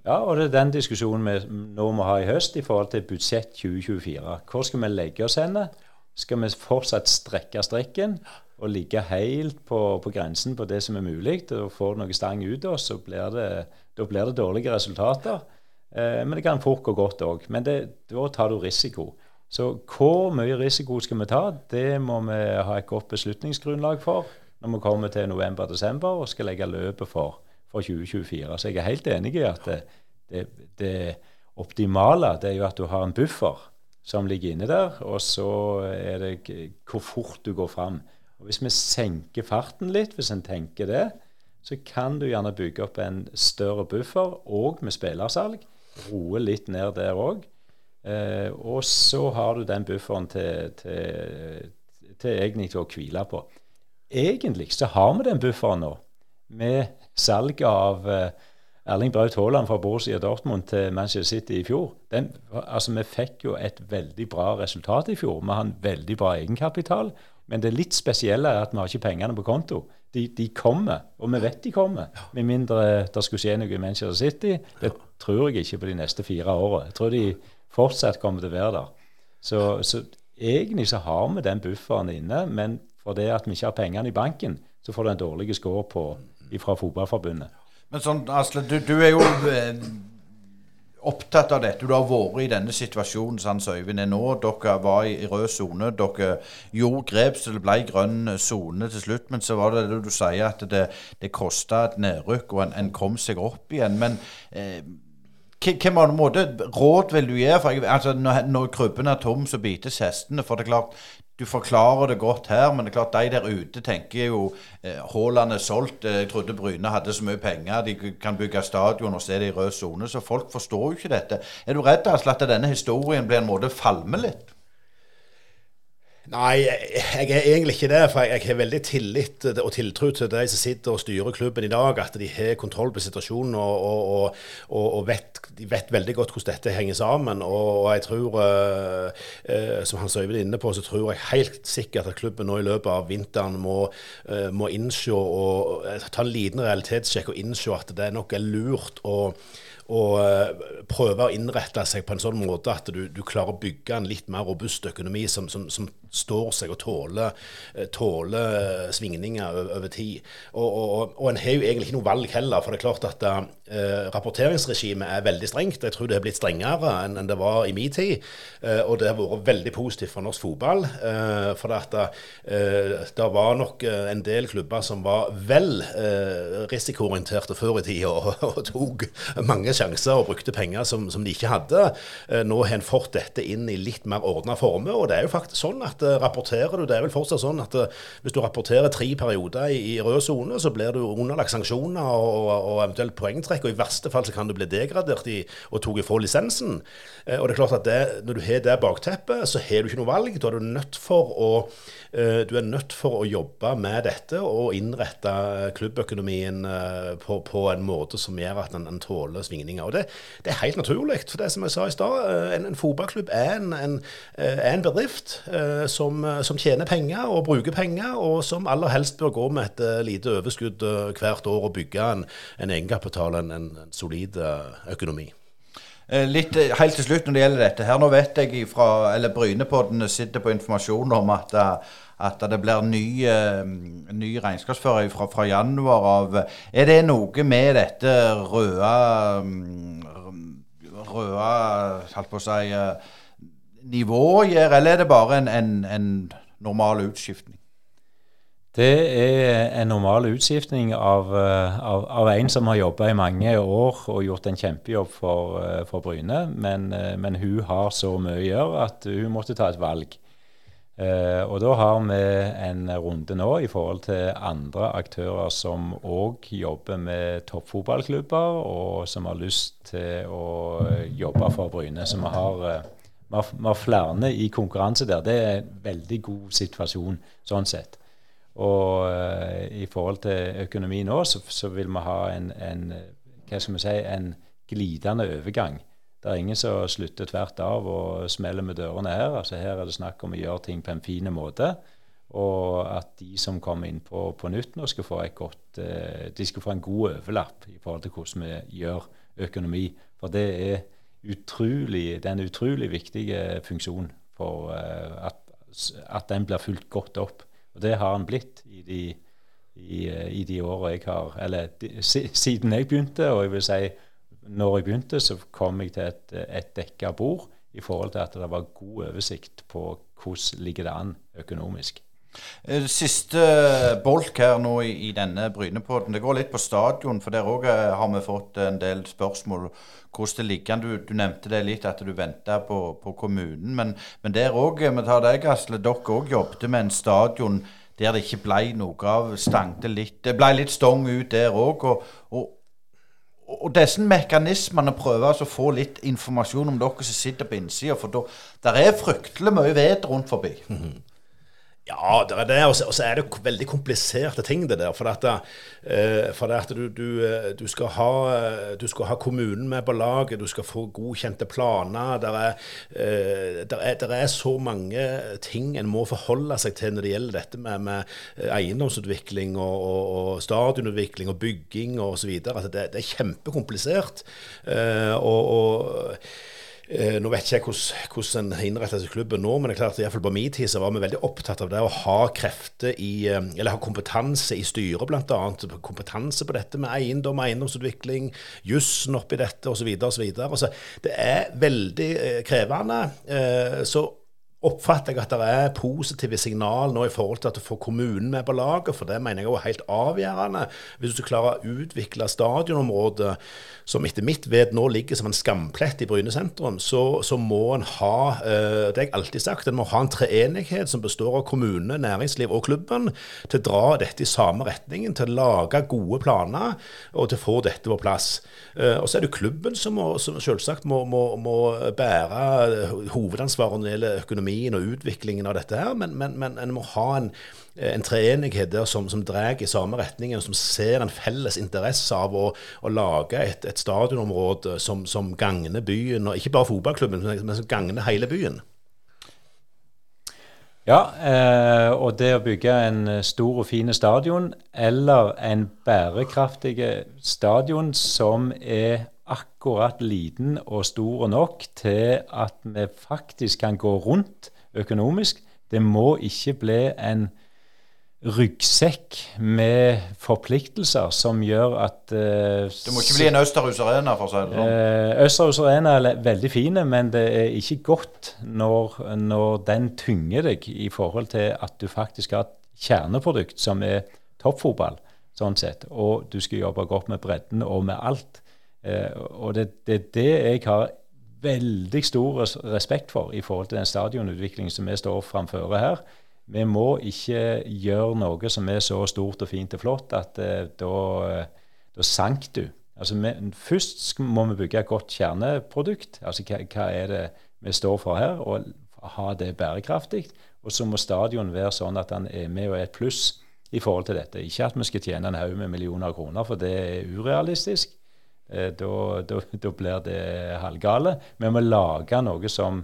[0.05, 3.05] Ja, og det er den diskusjonen vi nå må ha i høst i forhold til
[3.09, 4.35] budsjett 2024.
[4.51, 5.63] Hvor skal vi legge oss henne?
[6.15, 8.19] Skal vi fortsatt strekke strikken
[8.61, 12.43] og ligge helt på, på grensen på det som er mulig, og få noe stang
[12.45, 13.49] ut av oss, så blir det,
[13.97, 15.41] da blir det dårlige resultater.
[15.89, 17.49] Eh, men det kan fort gå godt òg.
[17.49, 17.75] Men det,
[18.11, 19.09] da tar du risiko.
[19.49, 21.41] Så hvor mye risiko skal vi ta?
[21.71, 24.29] Det må vi ha et godt beslutningsgrunnlag for
[24.61, 27.41] når vi kommer til november-desember og skal legge løpet for
[27.75, 28.57] for 2024.
[28.57, 29.79] Så jeg er helt enig i at det,
[30.31, 30.45] det,
[30.79, 30.97] det
[31.59, 33.71] optimale det er jo at du har en buffer
[34.05, 35.49] som ligger inne der, og så
[35.89, 36.33] er det
[36.85, 38.01] hvor fort du går fram.
[38.37, 41.05] Og Hvis vi senker farten litt, hvis en tenker det,
[41.65, 45.63] så kan du gjerne bygge opp en større buffer, og med spillersalg.
[46.11, 47.41] Roe litt ned der òg.
[48.05, 51.71] Eh, og så har du den bufferen til, til,
[52.21, 53.41] til egentlig til å hvile på.
[54.13, 55.95] Egentlig så har vi den bufferen nå,
[56.53, 58.29] med salget av eh,
[58.85, 61.95] Erling Braut Haaland fra Borussia Dortmund til Manchester City i fjor.
[62.11, 65.39] Den, altså Vi fikk jo et veldig bra resultat i fjor.
[65.41, 67.11] Vi har en veldig bra egenkapital.
[67.47, 69.85] Men det litt spesielle er at vi har ikke pengene på konto.
[70.13, 72.13] De, de kommer, og vi vet de kommer.
[72.33, 74.57] Med mindre det skulle skje noe i Manchester City.
[74.81, 76.85] Det tror jeg ikke på de neste fire årene.
[76.85, 77.23] Jeg tror de
[77.75, 78.93] fortsatt kommer til å være der.
[79.41, 80.03] Så, så
[80.37, 84.09] egentlig så har vi den bufferen inne, men for det at vi ikke har pengene
[84.09, 86.05] i banken, så får du en dårlig score på
[86.61, 87.53] fra Fotballforbundet.
[87.93, 89.77] Men sånn, Asle, du, du er jo eh,
[91.05, 91.85] opptatt av dette.
[91.85, 94.21] Du har vært i denne situasjonen som Øyvind er nå.
[94.43, 95.91] Dere var i, rød sone.
[95.97, 96.31] Dere
[96.75, 99.29] gjorde grep så det ble grønn sone til slutt.
[99.33, 100.87] Men så var det det du sier, at det,
[101.21, 103.99] det kosta et nedrykk, og en, en, kom seg opp igjen.
[104.01, 104.17] Men
[104.51, 104.81] eh,
[105.61, 107.51] hvilken råd vil du gi?
[107.61, 110.45] For jeg, altså, når, når krybben er tom, så bites hestene.
[110.45, 110.97] For det er klart,
[111.39, 114.95] du forklarer det godt her, men det er klart de der ute tenker jo eh,
[114.95, 116.05] er solgt.
[116.05, 117.81] Eh, jeg trodde Bryne hadde så mye penger.
[117.81, 120.07] De kan bygge stadion og se det i rød sone.
[120.07, 121.39] Så folk forstår jo ikke dette.
[121.67, 124.54] Er du redd altså, at denne historien blir en måte falmer litt?
[126.33, 128.01] Nei, jeg er egentlig ikke det.
[128.09, 131.69] For jeg, har veldig tillit og tiltro til de som sitter og styrer klubben i
[131.69, 136.15] dag, at de har kontroll på situasjonen og, og, og, og vet, de vet veldig
[136.17, 137.43] godt hvordan dette henger sammen.
[137.45, 141.61] Og, jeg tror, uh, uh, som Hans Øyvind er inne på, så tror jeg helt
[141.69, 143.83] sikkert at klubben nå i løpet av vinteren må,
[144.31, 149.03] uh, må innse og ta en liten realitetssjekk og innse at det nok er lurt
[149.05, 149.19] å
[149.85, 150.15] og
[150.89, 154.07] prøve å innrette seg på en sånn måte at du, du klarer å bygge en
[154.09, 155.85] litt mer robust økonomi som, som, som
[156.15, 157.35] står seg og tåler,
[157.75, 160.25] eh, tåler svingninger over, tid.
[160.53, 163.05] Og, og, og, en har jo egentlig ikke noe valg heller, for det er klart
[163.05, 165.83] at uh, rapporteringsregimet er veldig strengt.
[165.85, 168.23] Jeg tror det har blitt strengere enn, det var i min tid,
[168.63, 170.85] uh, og det har vært veldig positivt for norsk fotball.
[171.59, 175.83] for det, at, det var nok en del klubber som var vel
[176.71, 179.07] risikoorienterte før i tida og, og tok
[179.45, 181.85] mange sjanser og brukte penger som, som de ikke hadde.
[182.27, 184.95] Eh, nå har en fått dette inn i litt mer ordna former.
[184.95, 187.61] Og det er jo faktisk sånn at eh, rapporterer du Det er vel fortsatt sånn
[187.63, 187.91] at eh,
[188.23, 192.49] hvis du rapporterer tre perioder i, i rød sone, så blir du underlagt sanksjoner og,
[192.55, 193.67] og, eventuelt poengtrekk.
[193.67, 195.41] Og i verste fall så kan du bli degradert i,
[195.71, 196.79] og tatt ifra lisensen.
[197.25, 200.01] Og det er klart at det, når du har det bakteppet, så har du ikke
[200.01, 200.39] noe valg.
[200.39, 201.51] Da er du nødt for å
[202.15, 205.33] du er nødt for å jobbe med dette og innrette
[205.75, 206.61] klubbøkonomien
[207.19, 209.83] på, på en måte som gjør at en, tåler svingninger.
[209.83, 210.05] Og det,
[210.45, 211.19] det, er helt naturlig.
[211.29, 213.97] For det som jeg sa i stad, eh, en, en, fotballklubb er en, en,
[214.37, 219.17] eh, en bedrift eh, som, som, tjener penger og bruker penger, og som aller helst
[219.19, 220.85] bør gå med et lite overskudd
[221.19, 222.23] hvert år og bygge en,
[222.59, 224.39] en egenkapital, en, en solid
[224.91, 225.29] økonomi.
[226.29, 227.97] Litt helt til slutt når det gjelder dette her.
[227.97, 231.55] Nå vet jeg fra, eller Brynepodden sitter på informasjon om at
[232.15, 233.27] at det blir ny,
[234.15, 236.37] ny regnskapsfører fra, fra, januar av.
[236.71, 238.13] Er det noe med dette
[238.47, 238.91] røde
[241.05, 241.49] røde
[242.15, 242.71] holdt på å si,
[243.91, 246.09] nivået gjør, eller er det bare en, en, en
[246.59, 247.59] normal utskiftning?
[248.75, 254.01] Det er en normal utskiftning av, av, av en som har jobba i mange år
[254.11, 256.41] og gjort en kjempejobb for, for Bryne.
[256.51, 256.89] Men,
[257.21, 260.17] men, hun har så mye å gjøre at hun måtte ta et valg.
[260.95, 262.19] Eh, og da har vi
[262.69, 269.27] en runde nå i forhold til andre aktører som òg jobber med toppfotballklubber, og som
[269.27, 270.85] har lyst til å
[271.19, 272.07] jobbe for Bryne.
[272.07, 272.85] Så vi har, eh,
[273.27, 275.21] vi har, flere i konkurranse der.
[275.21, 277.97] Det er en veldig god situasjon sånn sett.
[278.55, 282.85] Og uh, i forhold til økonomi nå, så, så vil vi ha en, en,
[283.49, 284.31] hva skal vi si, en
[284.69, 285.81] glidende overgang.
[286.23, 289.35] Det er ingen som slutter tvert av og smeller med dørene her.
[289.41, 291.75] Altså Her er det snakk om å gjøre ting på en fin måte.
[292.35, 296.47] Og at de som kommer inn på, på nytt nå, skal få, godt, uh, de
[296.47, 299.09] skal få en god overlapp i forhold til hvordan vi gjør
[299.45, 299.89] økonomi.
[300.15, 300.83] For det er
[301.31, 303.25] utrolig, det er en utrolig viktig
[303.65, 305.41] funksjon for eh, at,
[306.05, 307.45] at, den blir fulgt godt opp.
[307.75, 309.01] Og det har den blitt i de,
[309.75, 313.81] i, i de årene jeg har Eller de, siden jeg begynte, og jeg vil si
[314.45, 318.35] når jeg begynte, så kom jeg til et, et dekka bord i forhold til at
[318.37, 319.87] det var god oversikt på
[320.21, 322.04] hvordan ligger det an økonomisk.
[322.67, 323.43] Eh, siste
[324.03, 326.15] bolk her nå i, i denne Brynepodden.
[326.15, 329.69] Det går litt på stadion, for der òg eh, har vi fått en del spørsmål.
[330.15, 330.83] Hvordan det ligger an.
[330.83, 333.75] Du, du, nevnte det litt, at du venta på, på kommunen.
[333.75, 337.65] Men, men der òg, vi tar deg Asle, dere òg jobbet med en stadion
[337.99, 339.33] der det ikke ble noe av.
[339.39, 340.19] Stangte litt.
[340.23, 341.85] Det ble litt stong ut der òg.
[341.87, 342.03] Og,
[342.35, 342.53] og,
[343.45, 347.97] og disse mekanismene prøver altså å få litt informasjon om dere som sitter på innsida.
[347.99, 348.27] For
[348.65, 350.55] der er fryktelig mye ved rundt forbi.
[351.85, 352.61] Ja, det er det.
[352.65, 354.93] Og så er det veldig kompliserte ting, det der.
[354.97, 358.13] For, at, uh, for at du, du, eh, du, skal ha,
[358.81, 362.17] du, skal ha, kommunen med på laget, du skal få godkjente planer.
[362.23, 362.57] Der er,
[362.95, 365.05] er, er så mange
[365.45, 370.09] ting en må forholde seg til når det gjelder dette med, med eiendomsutvikling og, og,
[370.17, 372.33] og, stadionutvikling og bygging osv.
[372.41, 374.25] Altså det, det er kjempekomplisert.
[375.21, 376.17] Og, og
[376.85, 379.99] Eh, nå vet ikke jeg hvordan en innretter seg klubben nå, men det er klart
[379.99, 383.25] at på min tid så var vi veldig opptatt av det å ha krefter i,
[383.31, 385.39] eh, eller ha kompetanse i styret, bl.a.
[385.85, 388.29] Kompetanse på dette med eiendom, eiendomsutvikling,
[388.69, 389.89] jussen oppi dette osv.
[389.97, 390.27] osv.
[390.45, 390.69] Altså,
[391.05, 393.01] det er veldig eh, krevende.
[393.25, 394.05] Eh, så
[394.65, 398.31] oppfatter jeg at det er positive signal nå i forhold til at du får kommunen
[398.33, 400.65] med på laget, for det mener jeg er helt avgjørende.
[401.01, 403.35] Hvis du klarer å utvikle stadionområdet,
[403.85, 407.75] som etter mitt ved nå ligger som en skamplett i Bryne sentrum, så, så må
[407.75, 411.45] en ha, eh, det jeg alltid sagt, en må ha en treenighet som består av
[411.49, 413.11] kommune, næringsliv og klubben,
[413.51, 416.79] til å dra dette i samme retningen, til å lage gode planer
[417.13, 418.39] og til å få dette på plass.
[418.73, 421.57] Eh, og så er det klubben som, må, som selvsagt må, må, må
[421.95, 426.57] bære hovedansvaret når det gjelder økonomi økonomien og utviklingen av dette her, men, men, men
[426.59, 427.31] en må ha en,
[427.75, 432.35] en treenighet der som, som drar i samme retning, som ser en felles interesse av
[432.35, 437.55] å, å lage et, et stadionområde som, som gagner byen, og ikke bare fotballklubben, men
[437.55, 438.61] som gagner hele byen.
[440.85, 446.77] Ja, eh, og det å bygge en stor og fin stadion, eller en bærekraftig
[447.25, 454.51] stadion som er akkurat liten og stor nok til at vi faktisk kan gå rundt
[454.73, 455.41] økonomisk.
[455.71, 457.29] Det må ikke bli en
[458.25, 464.25] ryggsekk med forpliktelser som gjør at uh, Det må ikke bli en Østerhus Arena, for
[464.25, 464.71] å si det sånn?
[464.71, 470.49] Uh, Østerhus Arena er veldig fine, men det er ikke godt når, når, den tynger
[470.49, 472.55] deg i forhold til at du faktisk har et
[472.87, 474.07] kjerneprodukt som er
[474.41, 474.97] toppfotball,
[475.37, 478.41] sånn sett, og du skal jobbe godt med bredden og med alt.
[478.85, 480.91] Eh, og det er det, det jeg har
[481.45, 486.01] veldig stor respekt for i forhold til den stadionutviklingen som vi står framfor her.
[486.45, 490.65] Vi må ikke gjøre noe som er så stort og fint og flott at uh,
[490.77, 491.45] da,
[491.97, 492.67] da sank du.
[492.95, 496.21] Altså, vi, først må vi bygge et godt kjerneprodukt.
[496.21, 497.23] Altså hva, hva, er det
[497.65, 498.69] vi står for her, og
[499.17, 500.27] ha det bærekraftig.
[500.63, 503.41] Og så må stadion være sånn at han er med og er et pluss
[503.75, 504.41] i forhold til dette.
[504.41, 507.97] Ikke at vi skal tjene en haug med millioner kroner, for det er urealistisk.
[508.49, 511.17] Eh, da, blir det halvgale.
[511.37, 512.83] Vi må lage noe som,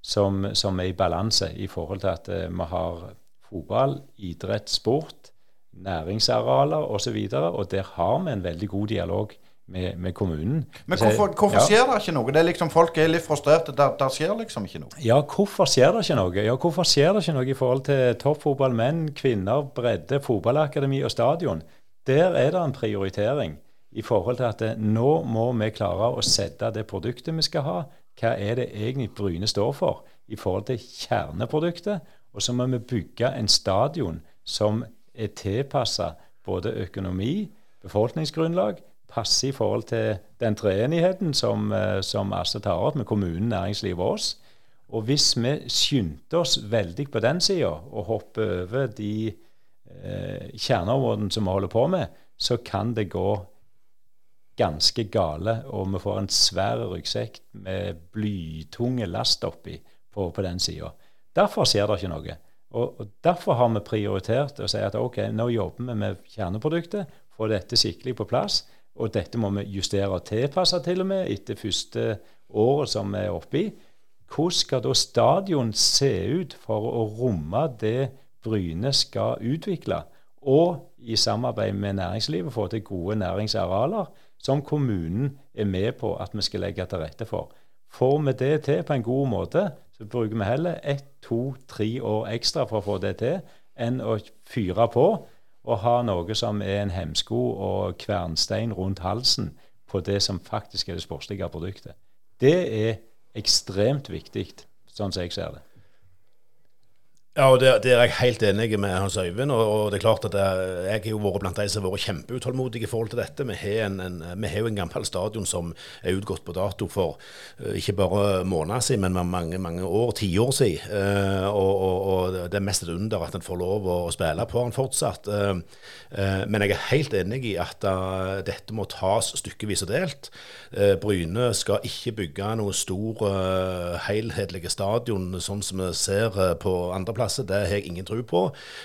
[0.00, 3.06] som, som, er i balanse i forhold til at eh, vi har
[3.52, 5.32] fotball, idrett, sport,
[5.72, 7.16] næringsarealer osv.
[7.32, 9.34] Og, og der har vi en veldig god dialog
[9.72, 10.64] med, med kommunen.
[10.86, 11.66] Men hvorfor, hvorfor ja.
[11.66, 12.32] skjer det ikke noe?
[12.32, 13.74] Det er liksom Folk er litt frustrerte.
[13.76, 14.94] Der, der, skjer liksom ikke noe.
[15.02, 16.46] Ja, hvorfor skjer det ikke noe?
[16.46, 21.14] Ja, hvorfor skjer det ikke noe i forhold til toppfotball, menn, kvinner, bredde, fotballakademi og
[21.14, 21.62] stadion?
[22.06, 23.58] Der er det en prioritering
[23.92, 27.78] i forhold til at nå må vi klare å sette det produktet vi skal ha.
[28.20, 32.00] Hva er det egentlig Bryne står for i forhold til kjerneproduktet?
[32.32, 34.84] Og så må vi bygge en stadion som
[35.14, 36.14] er tilpassa
[36.44, 37.50] både økonomi,
[37.82, 38.80] befolkningsgrunnlag,
[39.12, 44.00] passe i forhold til den treenigheten som, eh, som Asse tar opp med kommunen, næringslivet
[44.00, 44.36] og oss.
[44.88, 51.30] Og hvis vi skyndte oss veldig på den sida og hopper over de eh, kjerneområdene
[51.32, 52.06] som vi holder på med,
[52.38, 53.46] så kan det gå
[54.58, 59.78] ganske gale, og vi får en svær ryggsekk med blytunge last oppi
[60.12, 60.92] på, på den sida.
[61.36, 62.36] Derfor skjer det ikke noe.
[62.72, 67.18] Og, og, Derfor har vi prioritert å si at ok, nå jobber vi med kjerneproduktet,
[67.32, 68.62] få dette skikkelig på plass.
[69.00, 72.18] Og dette må vi justere og tilpasse til og med etter første
[72.52, 73.70] året som vi er oppe i.
[74.32, 78.10] Hvordan skal da stadion se ut for å romme det
[78.42, 80.00] Bryne skal utvikle,
[80.50, 84.08] og i samarbeid med næringslivet få til gode næringsarealer
[84.42, 87.52] som kommunen er med på at vi skal legge til rette for.
[87.92, 92.02] Får vi det til på en god måte, så bruker vi heller ett, to, tre
[92.02, 93.40] år ekstra for å få det til,
[93.76, 94.18] enn å
[94.48, 95.06] fyre på
[95.62, 99.52] og ha noe som er en hemsko og kvernstein rundt halsen
[99.86, 101.94] på det som faktisk er det sportslige produktet.
[102.40, 102.56] Det
[102.88, 102.96] er
[103.38, 104.48] ekstremt viktig,
[104.90, 105.62] sånn som jeg ser det.
[107.32, 109.50] Ja, og der, der, er jeg helt enig med Hans Øyvind.
[109.50, 112.04] Og, det er klart at jeg, jeg har jo vært blant de som har vært
[112.04, 113.46] kjempeutålmodige i forhold til dette.
[113.48, 115.70] Vi har, en, en, vi har jo en gammel stadion som
[116.04, 120.52] er utgått på dato for uh, ikke bare måneder siden, men mange mange år, tiår
[120.58, 120.92] siden.
[120.92, 124.46] Uh, og, og, og, det er mest et under at en får lov å spille
[124.52, 125.32] på den fortsatt.
[125.32, 125.64] Uh,
[126.52, 127.80] men jeg er helt enig i at
[128.44, 130.28] dette må tas stykkevis og delt.
[131.00, 133.22] Bryne skal ikke bygge noe stor,
[134.04, 137.46] helhetlig stadion, sånn som vi ser på andre plasser.
[137.46, 138.42] Det har jeg ingen tro på.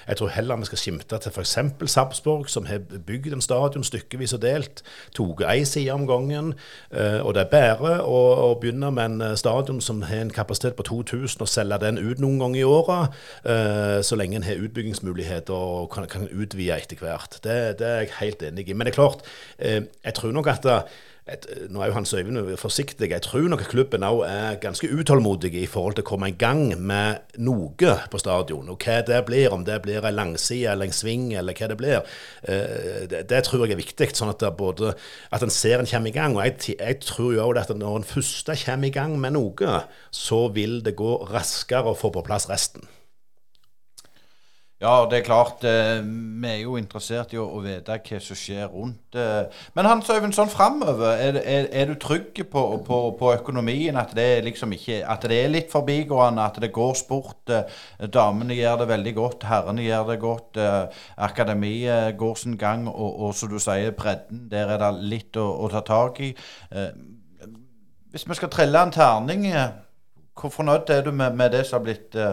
[0.08, 1.58] Jeg tror heller vi skal skimte til f.eks.
[1.86, 4.84] Sarpsborg, som har bygd en stadion stykkevis og delt.
[5.18, 6.54] Tatt ei side om gangen.
[6.92, 10.34] Eh, og det er bare å, å, begynne med en eh, stadion som har en
[10.34, 13.18] kapasitet på 2000, og selge den ut noen ganger i året,
[13.48, 17.40] eh, så lenge en har utbyggingsmuligheter og kan, kan utvide etter hvert.
[17.44, 18.78] Det, det, er jeg helt enig i.
[18.78, 19.28] Men det er klart,
[19.58, 20.66] jeg tror nok at
[21.28, 23.10] et, nå er jo Hans Øyvind forsiktig.
[23.12, 26.72] Jeg tror nok klubben òg er ganske utålmodig i forhold til å komme i gang
[26.80, 28.70] med noe på stadion.
[28.72, 31.80] Og hva det blir, om det blir en langside eller en sving eller hva det
[31.80, 32.18] blir,
[32.48, 34.10] eh, det, det, tror jeg er viktig.
[34.18, 34.94] Sånn at, både,
[35.36, 36.38] at en ser en kommer i gang.
[36.38, 39.82] Og jeg, jeg tror jo òg at når en første kommer i gang med noe,
[40.12, 42.88] så vil det gå raskere å få på plass resten.
[44.78, 45.64] Ja, det er klart.
[45.66, 49.16] Eh, vi er jo interessert i å, å, vite hva som skjer rundt.
[49.18, 49.64] Eh.
[49.74, 53.98] Men Hans Øyvind, sånn framover, er, er, er, du trygg på, på, på, økonomien?
[53.98, 57.50] At det, liksom ikke, at det er litt forbigående, at det går sport?
[57.50, 60.62] Eh, damene gjør det veldig godt, herrene gjør det godt.
[60.62, 65.42] Eh, akademiet går sin gang, og, og, som du sier, bredden, der er det litt
[65.42, 66.36] å, å ta tak i.
[66.70, 66.94] Eh,
[68.14, 69.74] hvis vi skal trille en terning, eh,
[70.38, 72.24] hvor fornøyd er du med, med det som har blitt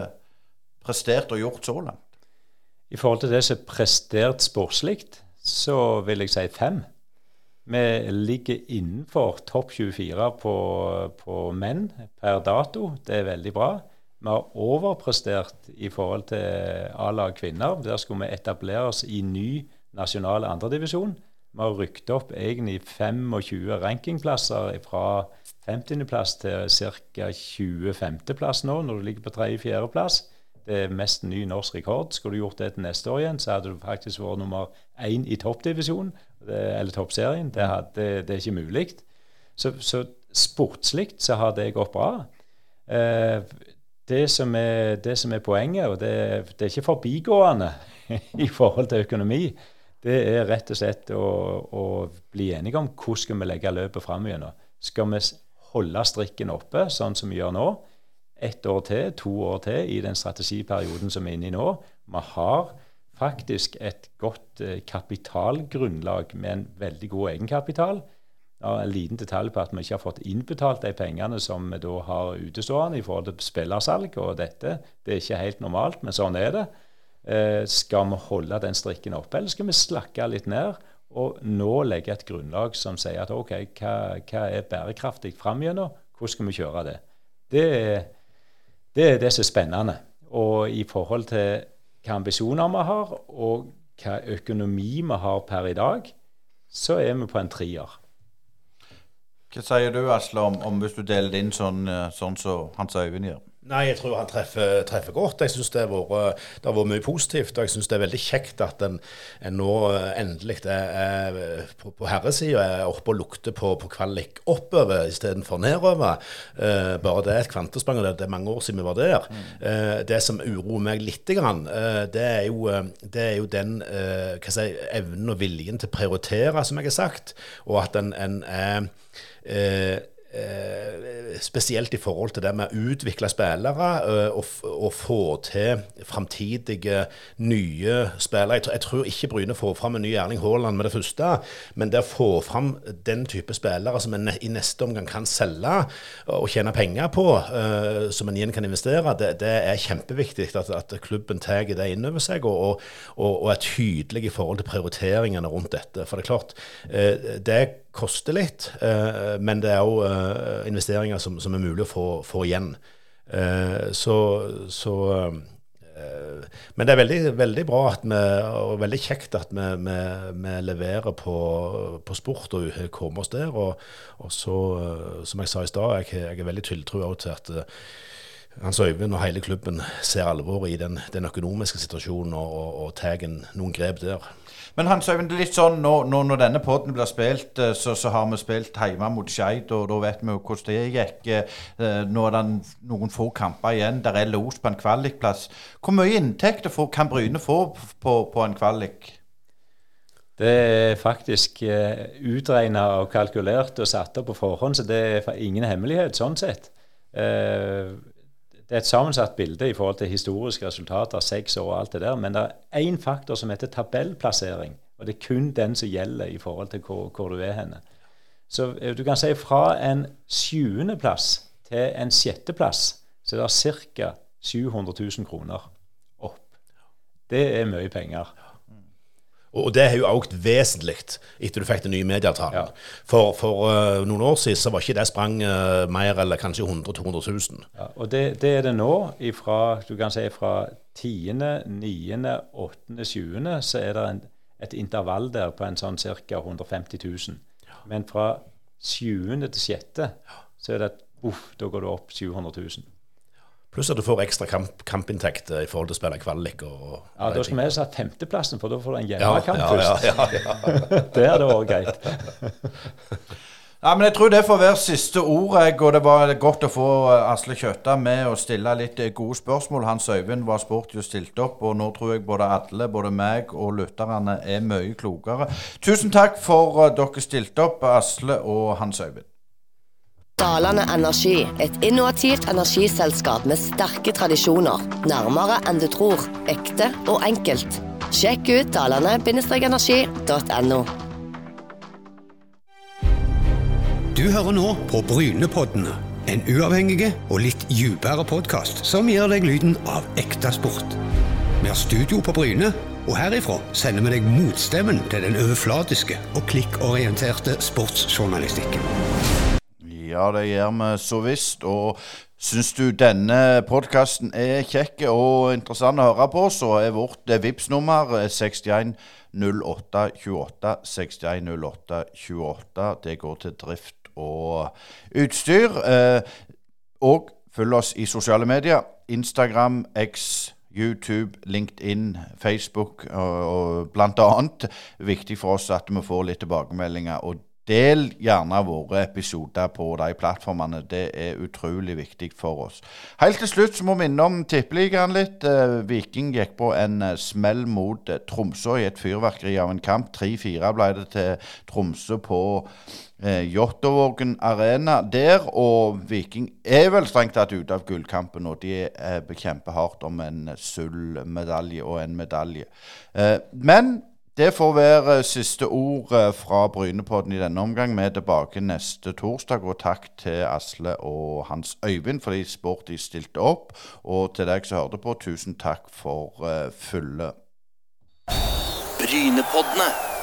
[0.85, 2.04] prestert og gjort så langt?
[2.91, 4.99] I forhold til det som er prestert sportslig,
[5.41, 6.83] så vil jeg si fem.
[7.65, 7.81] Vi
[8.11, 10.55] ligger innenfor topp 24 på,
[11.17, 11.87] på, menn
[12.21, 12.91] per dato.
[13.07, 13.69] Det er veldig bra.
[14.21, 16.45] Vi har overprestert i forhold til
[16.93, 17.81] A-lag kvinner.
[17.81, 19.65] Der skulle vi etablere oss i ny
[19.97, 21.15] nasjonal andredivisjon.
[21.55, 25.25] Vi har rykket opp egentlig 25 rankingplasser fra
[25.65, 27.31] 50.-plass til ca.
[27.31, 30.21] 25.-plass nå, når du ligger på 3.-4.-plass.
[30.65, 32.13] Det er mest ny norsk rekord.
[32.15, 35.27] Skulle du gjort det til neste år igjen, så hadde du faktisk vært nummer én
[35.29, 36.13] i toppdivisjonen,
[36.47, 37.51] eller toppserien.
[37.53, 38.87] Det, det, det, er ikke mulig.
[39.55, 40.03] Så, så
[40.35, 42.25] sportslig så har det gått bra.
[42.87, 43.45] Eh,
[44.09, 46.11] det, som er, det, som er, poenget, og det,
[46.57, 47.71] det er ikke forbigående
[48.45, 49.47] i forhold til økonomi,
[50.05, 51.25] det er rett og slett å,
[51.73, 51.85] å
[52.33, 54.53] bli enige om hvordan skal vi legge løpet fram igjennom.
[54.77, 55.21] Skal vi
[55.71, 57.69] holde strikken oppe, sånn som vi gjør nå?
[58.35, 61.69] Ett år til, to år til i den strategiperioden som vi er inne i nå.
[62.11, 62.73] Vi har
[63.15, 68.01] faktisk et godt eh, kapitalgrunnlag med en veldig god egenkapital.
[68.63, 71.79] Ja, en liten detalj på at vi ikke har fått innbetalt de pengene som vi
[71.83, 74.79] da har utestående i forhold til spillersalg og dette.
[75.03, 76.65] Det er ikke helt normalt, men sånn er det.
[77.25, 80.75] Eh, skal vi holde den strikken oppe, eller skal vi slakke litt ned
[81.15, 85.93] og nå legge et grunnlag som sier at OK, hva, hva er bærekraftig fram gjennom?
[86.15, 86.95] Hvordan skal vi kjøre det?
[87.51, 88.03] Det er
[88.95, 89.97] det er det som er spennende.
[90.31, 91.65] Og i forhold til
[92.05, 93.67] hva ambisjoner vi har, og
[94.01, 96.09] hva økonomi vi har per i dag,
[96.71, 97.99] så er vi på en trier.
[99.53, 102.71] Hva sier du, Asle, om, om, hvis du deler det inn sånn, eh, sånn som
[102.71, 103.43] så Hans Øyvind gjør?
[103.65, 105.41] Nei, jeg tror han treffer, treffer godt.
[105.41, 107.57] Jeg synes det har vært, vært, mye positivt.
[107.57, 108.99] Og jeg syns det er veldig kjekt at en,
[109.41, 109.71] en nå
[110.21, 115.63] endelig er, er på, på herresida er oppe og lukter på, på kvalik oppover istedenfor
[115.65, 116.21] nedover.
[116.61, 118.99] Eh, bare det er et kvantesprang, og det, det, er mange år siden vi var
[119.01, 119.29] der.
[119.57, 122.69] Eh, det som uroer meg litt, grann, eh, det, er jo,
[123.01, 123.79] det, er jo, den
[124.45, 127.33] si, evnen og viljen til å prioritere, som jeg har sagt,
[127.65, 130.05] og at en, en er
[131.41, 137.05] spesielt i forhold til det med å utvikle spillere eh, og, og, få til framtidige
[137.43, 138.61] nye spillere.
[138.71, 141.31] Jeg, tror ikke Bryne får fram en ny Erling Haaland med det første,
[141.75, 142.75] men det å få fram
[143.07, 145.75] den type spillere som en i neste omgang kan selge
[146.31, 150.71] og tjene penger på, uh, som en igjen kan investere, det, det er kjempeviktig at,
[150.73, 152.81] at klubben tar det inn over seg og,
[153.15, 156.05] og, og, er tydelig i forhold til prioriteringene rundt dette.
[156.07, 156.55] For det er klart,
[157.45, 157.59] det
[157.95, 162.05] koster litt, uh, men det er òg uh, investeringer som, som, er mulig å få,
[162.27, 162.73] få igjen.
[163.31, 164.15] Uh, så,
[164.69, 164.95] så
[166.75, 168.17] Men det er veldig, veldig, bra vi,
[168.59, 169.93] og veldig kjekt at vi, vi,
[170.43, 171.35] vi leverer på,
[172.03, 173.47] på, sport og kommer oss der.
[173.47, 173.79] Og,
[174.19, 174.57] og så,
[175.23, 177.53] som jeg sa i stad, jeg, jeg, er veldig tiltro til at
[178.61, 182.93] Hans Øyvind og hele klubben ser alvoret i den, den økonomiske situasjonen og, og, og
[182.99, 183.23] tar
[183.55, 184.27] noen grep der.
[184.75, 187.93] Men Hans Øyvind, det er litt sånn når, når denne podden blir spilt, eh, så,
[187.95, 191.29] så har vi spilt hjemme mot Skeid, og da vet vi jo hvordan det gikk.
[191.31, 192.43] Eh, nå er det
[192.91, 194.01] noen få kamper igjen.
[194.03, 195.47] Der er los på en kvalikplass.
[195.79, 197.59] Hvor mye inntekter kan Bryne få
[198.03, 199.13] på, på en kvalik?
[200.35, 205.37] Det er faktisk uh, utregna og kalkulert og satt opp på forhånd, så det er
[205.39, 206.73] ingen hemmelighet sånn sett.
[207.15, 207.95] Uh,
[208.69, 212.01] det er et sammensatt bilde i forhold til historiske resultater, seks år og alt det
[212.01, 212.15] der.
[212.15, 214.73] Men det er én faktor som heter tabellplassering.
[214.97, 217.81] Og det er kun den som gjelder i forhold til hvor, hvor du er henne.
[218.49, 224.11] Så eh, du kan si fra en sjuendeplass til en sjetteplass så er det ca.
[224.41, 225.71] 700 000 kroner
[226.19, 226.57] opp.
[227.29, 228.29] Det er mye penger.
[229.55, 230.97] Og det har jo økt vesentlig
[231.39, 232.57] etter du fikk den nye medieavtalen.
[232.57, 233.03] Ja.
[233.07, 236.65] For, for uh, noen år siden så var ikke det sprang uh, mer eller kanskje
[236.67, 237.21] 100 000-200
[237.55, 237.67] 000.
[237.79, 238.91] Ja, og det, det, er det nå.
[239.23, 240.67] Ifra, du kan si fra
[240.99, 241.39] 10.,
[241.71, 243.47] 9., 8., 7.
[243.61, 244.21] så er det en,
[244.67, 246.41] et intervall der på en sånn ca.
[246.41, 247.39] 150 000.
[247.91, 248.33] Men fra
[248.79, 249.39] 7.
[249.47, 250.03] til 6.
[250.59, 250.91] så er det
[251.25, 252.94] uff, da går det opp 700 000.
[253.75, 256.61] Pluss at du får ekstra kamp, kampinntekter i forhold til å spille kvalik.
[256.63, 259.97] Og, ja, Da skal vi satt femteplassen, for da får du en hjemmekamp ja, ja,
[260.05, 261.99] ja, ja, det hadde vært greit.
[263.85, 265.59] Ja, men Jeg tror det får være siste ord.
[265.81, 269.37] Og det var godt å få eh, Asle Kjøtta med og stille litt eh, gode
[269.37, 269.85] spørsmål.
[269.85, 273.53] Hans Øyvind var spurt jo stilt opp, og nå tror jeg både alle, både meg
[273.53, 275.51] og lytterne, er mye klokere.
[275.85, 279.27] Tusen takk for at dere stilte opp, Asle og Hans Øyvind.
[280.35, 284.81] Dalane Energi, et innovativt energiselskap med sterke tradisjoner.
[285.07, 286.19] Nærmere enn du tror.
[286.51, 287.77] Ekte og enkelt.
[288.11, 290.81] Sjekk ut dalane-energi.no.
[294.15, 295.95] Du hører nå på Brynepoddene.
[296.27, 300.99] En uavhengig og litt dypere podkast som gir deg lyden av ekte sport.
[301.61, 302.75] Vi har studio på Bryne,
[303.07, 309.44] og herifra sender vi deg motstemmen til den overflatiske og klikkorienterte sportsjournalistikken.
[310.15, 311.63] Ja, det gjør vi så visst.
[311.67, 311.97] Og
[312.39, 317.67] syns du denne podkasten er kjekk og interessant å høre på, så er vårt vips
[317.73, 318.93] nummer 61
[319.35, 322.85] 08 28 61 08 28.
[323.03, 324.69] Det går til drift og
[325.19, 325.75] utstyr.
[325.83, 326.21] Eh,
[327.03, 328.85] og følg oss i sosiale medier.
[329.11, 334.69] Instagram, X, YouTube, LinkedIn, Facebook og, og annet.
[334.99, 337.19] Viktig for oss at vi får litt tilbakemeldinger.
[337.19, 340.83] og Del gjerne våre episoder på de plattformene.
[340.85, 342.81] Det er utrolig viktig for oss.
[343.17, 345.41] Helt til slutt så må vi innom Tippeligaen litt.
[345.49, 349.81] Eh, Viking gikk på en eh, smell mot eh, Tromsø i et fyrverkeri av en
[349.81, 350.13] kamp.
[350.13, 352.41] 3-4 ble det til Tromsø på
[353.23, 355.49] eh, Jåttåvågen arena der.
[355.49, 360.21] Og Viking er vel strengt tatt ute av gullkampen, og de eh, bekjemper hardt om
[360.21, 362.69] en sølvmedalje og en medalje.
[363.17, 363.95] Eh, men
[364.37, 367.97] det får være siste ord eh, fra Brynepodden i denne omgang.
[367.97, 369.63] Vi er tilbake neste torsdag.
[369.63, 373.71] Og takk til Asle og Hans Øyvind for de sport de stilte opp.
[374.03, 377.31] Og til deg som hørte på, tusen takk for uh, fulle.
[378.99, 380.14] Brynepoddene.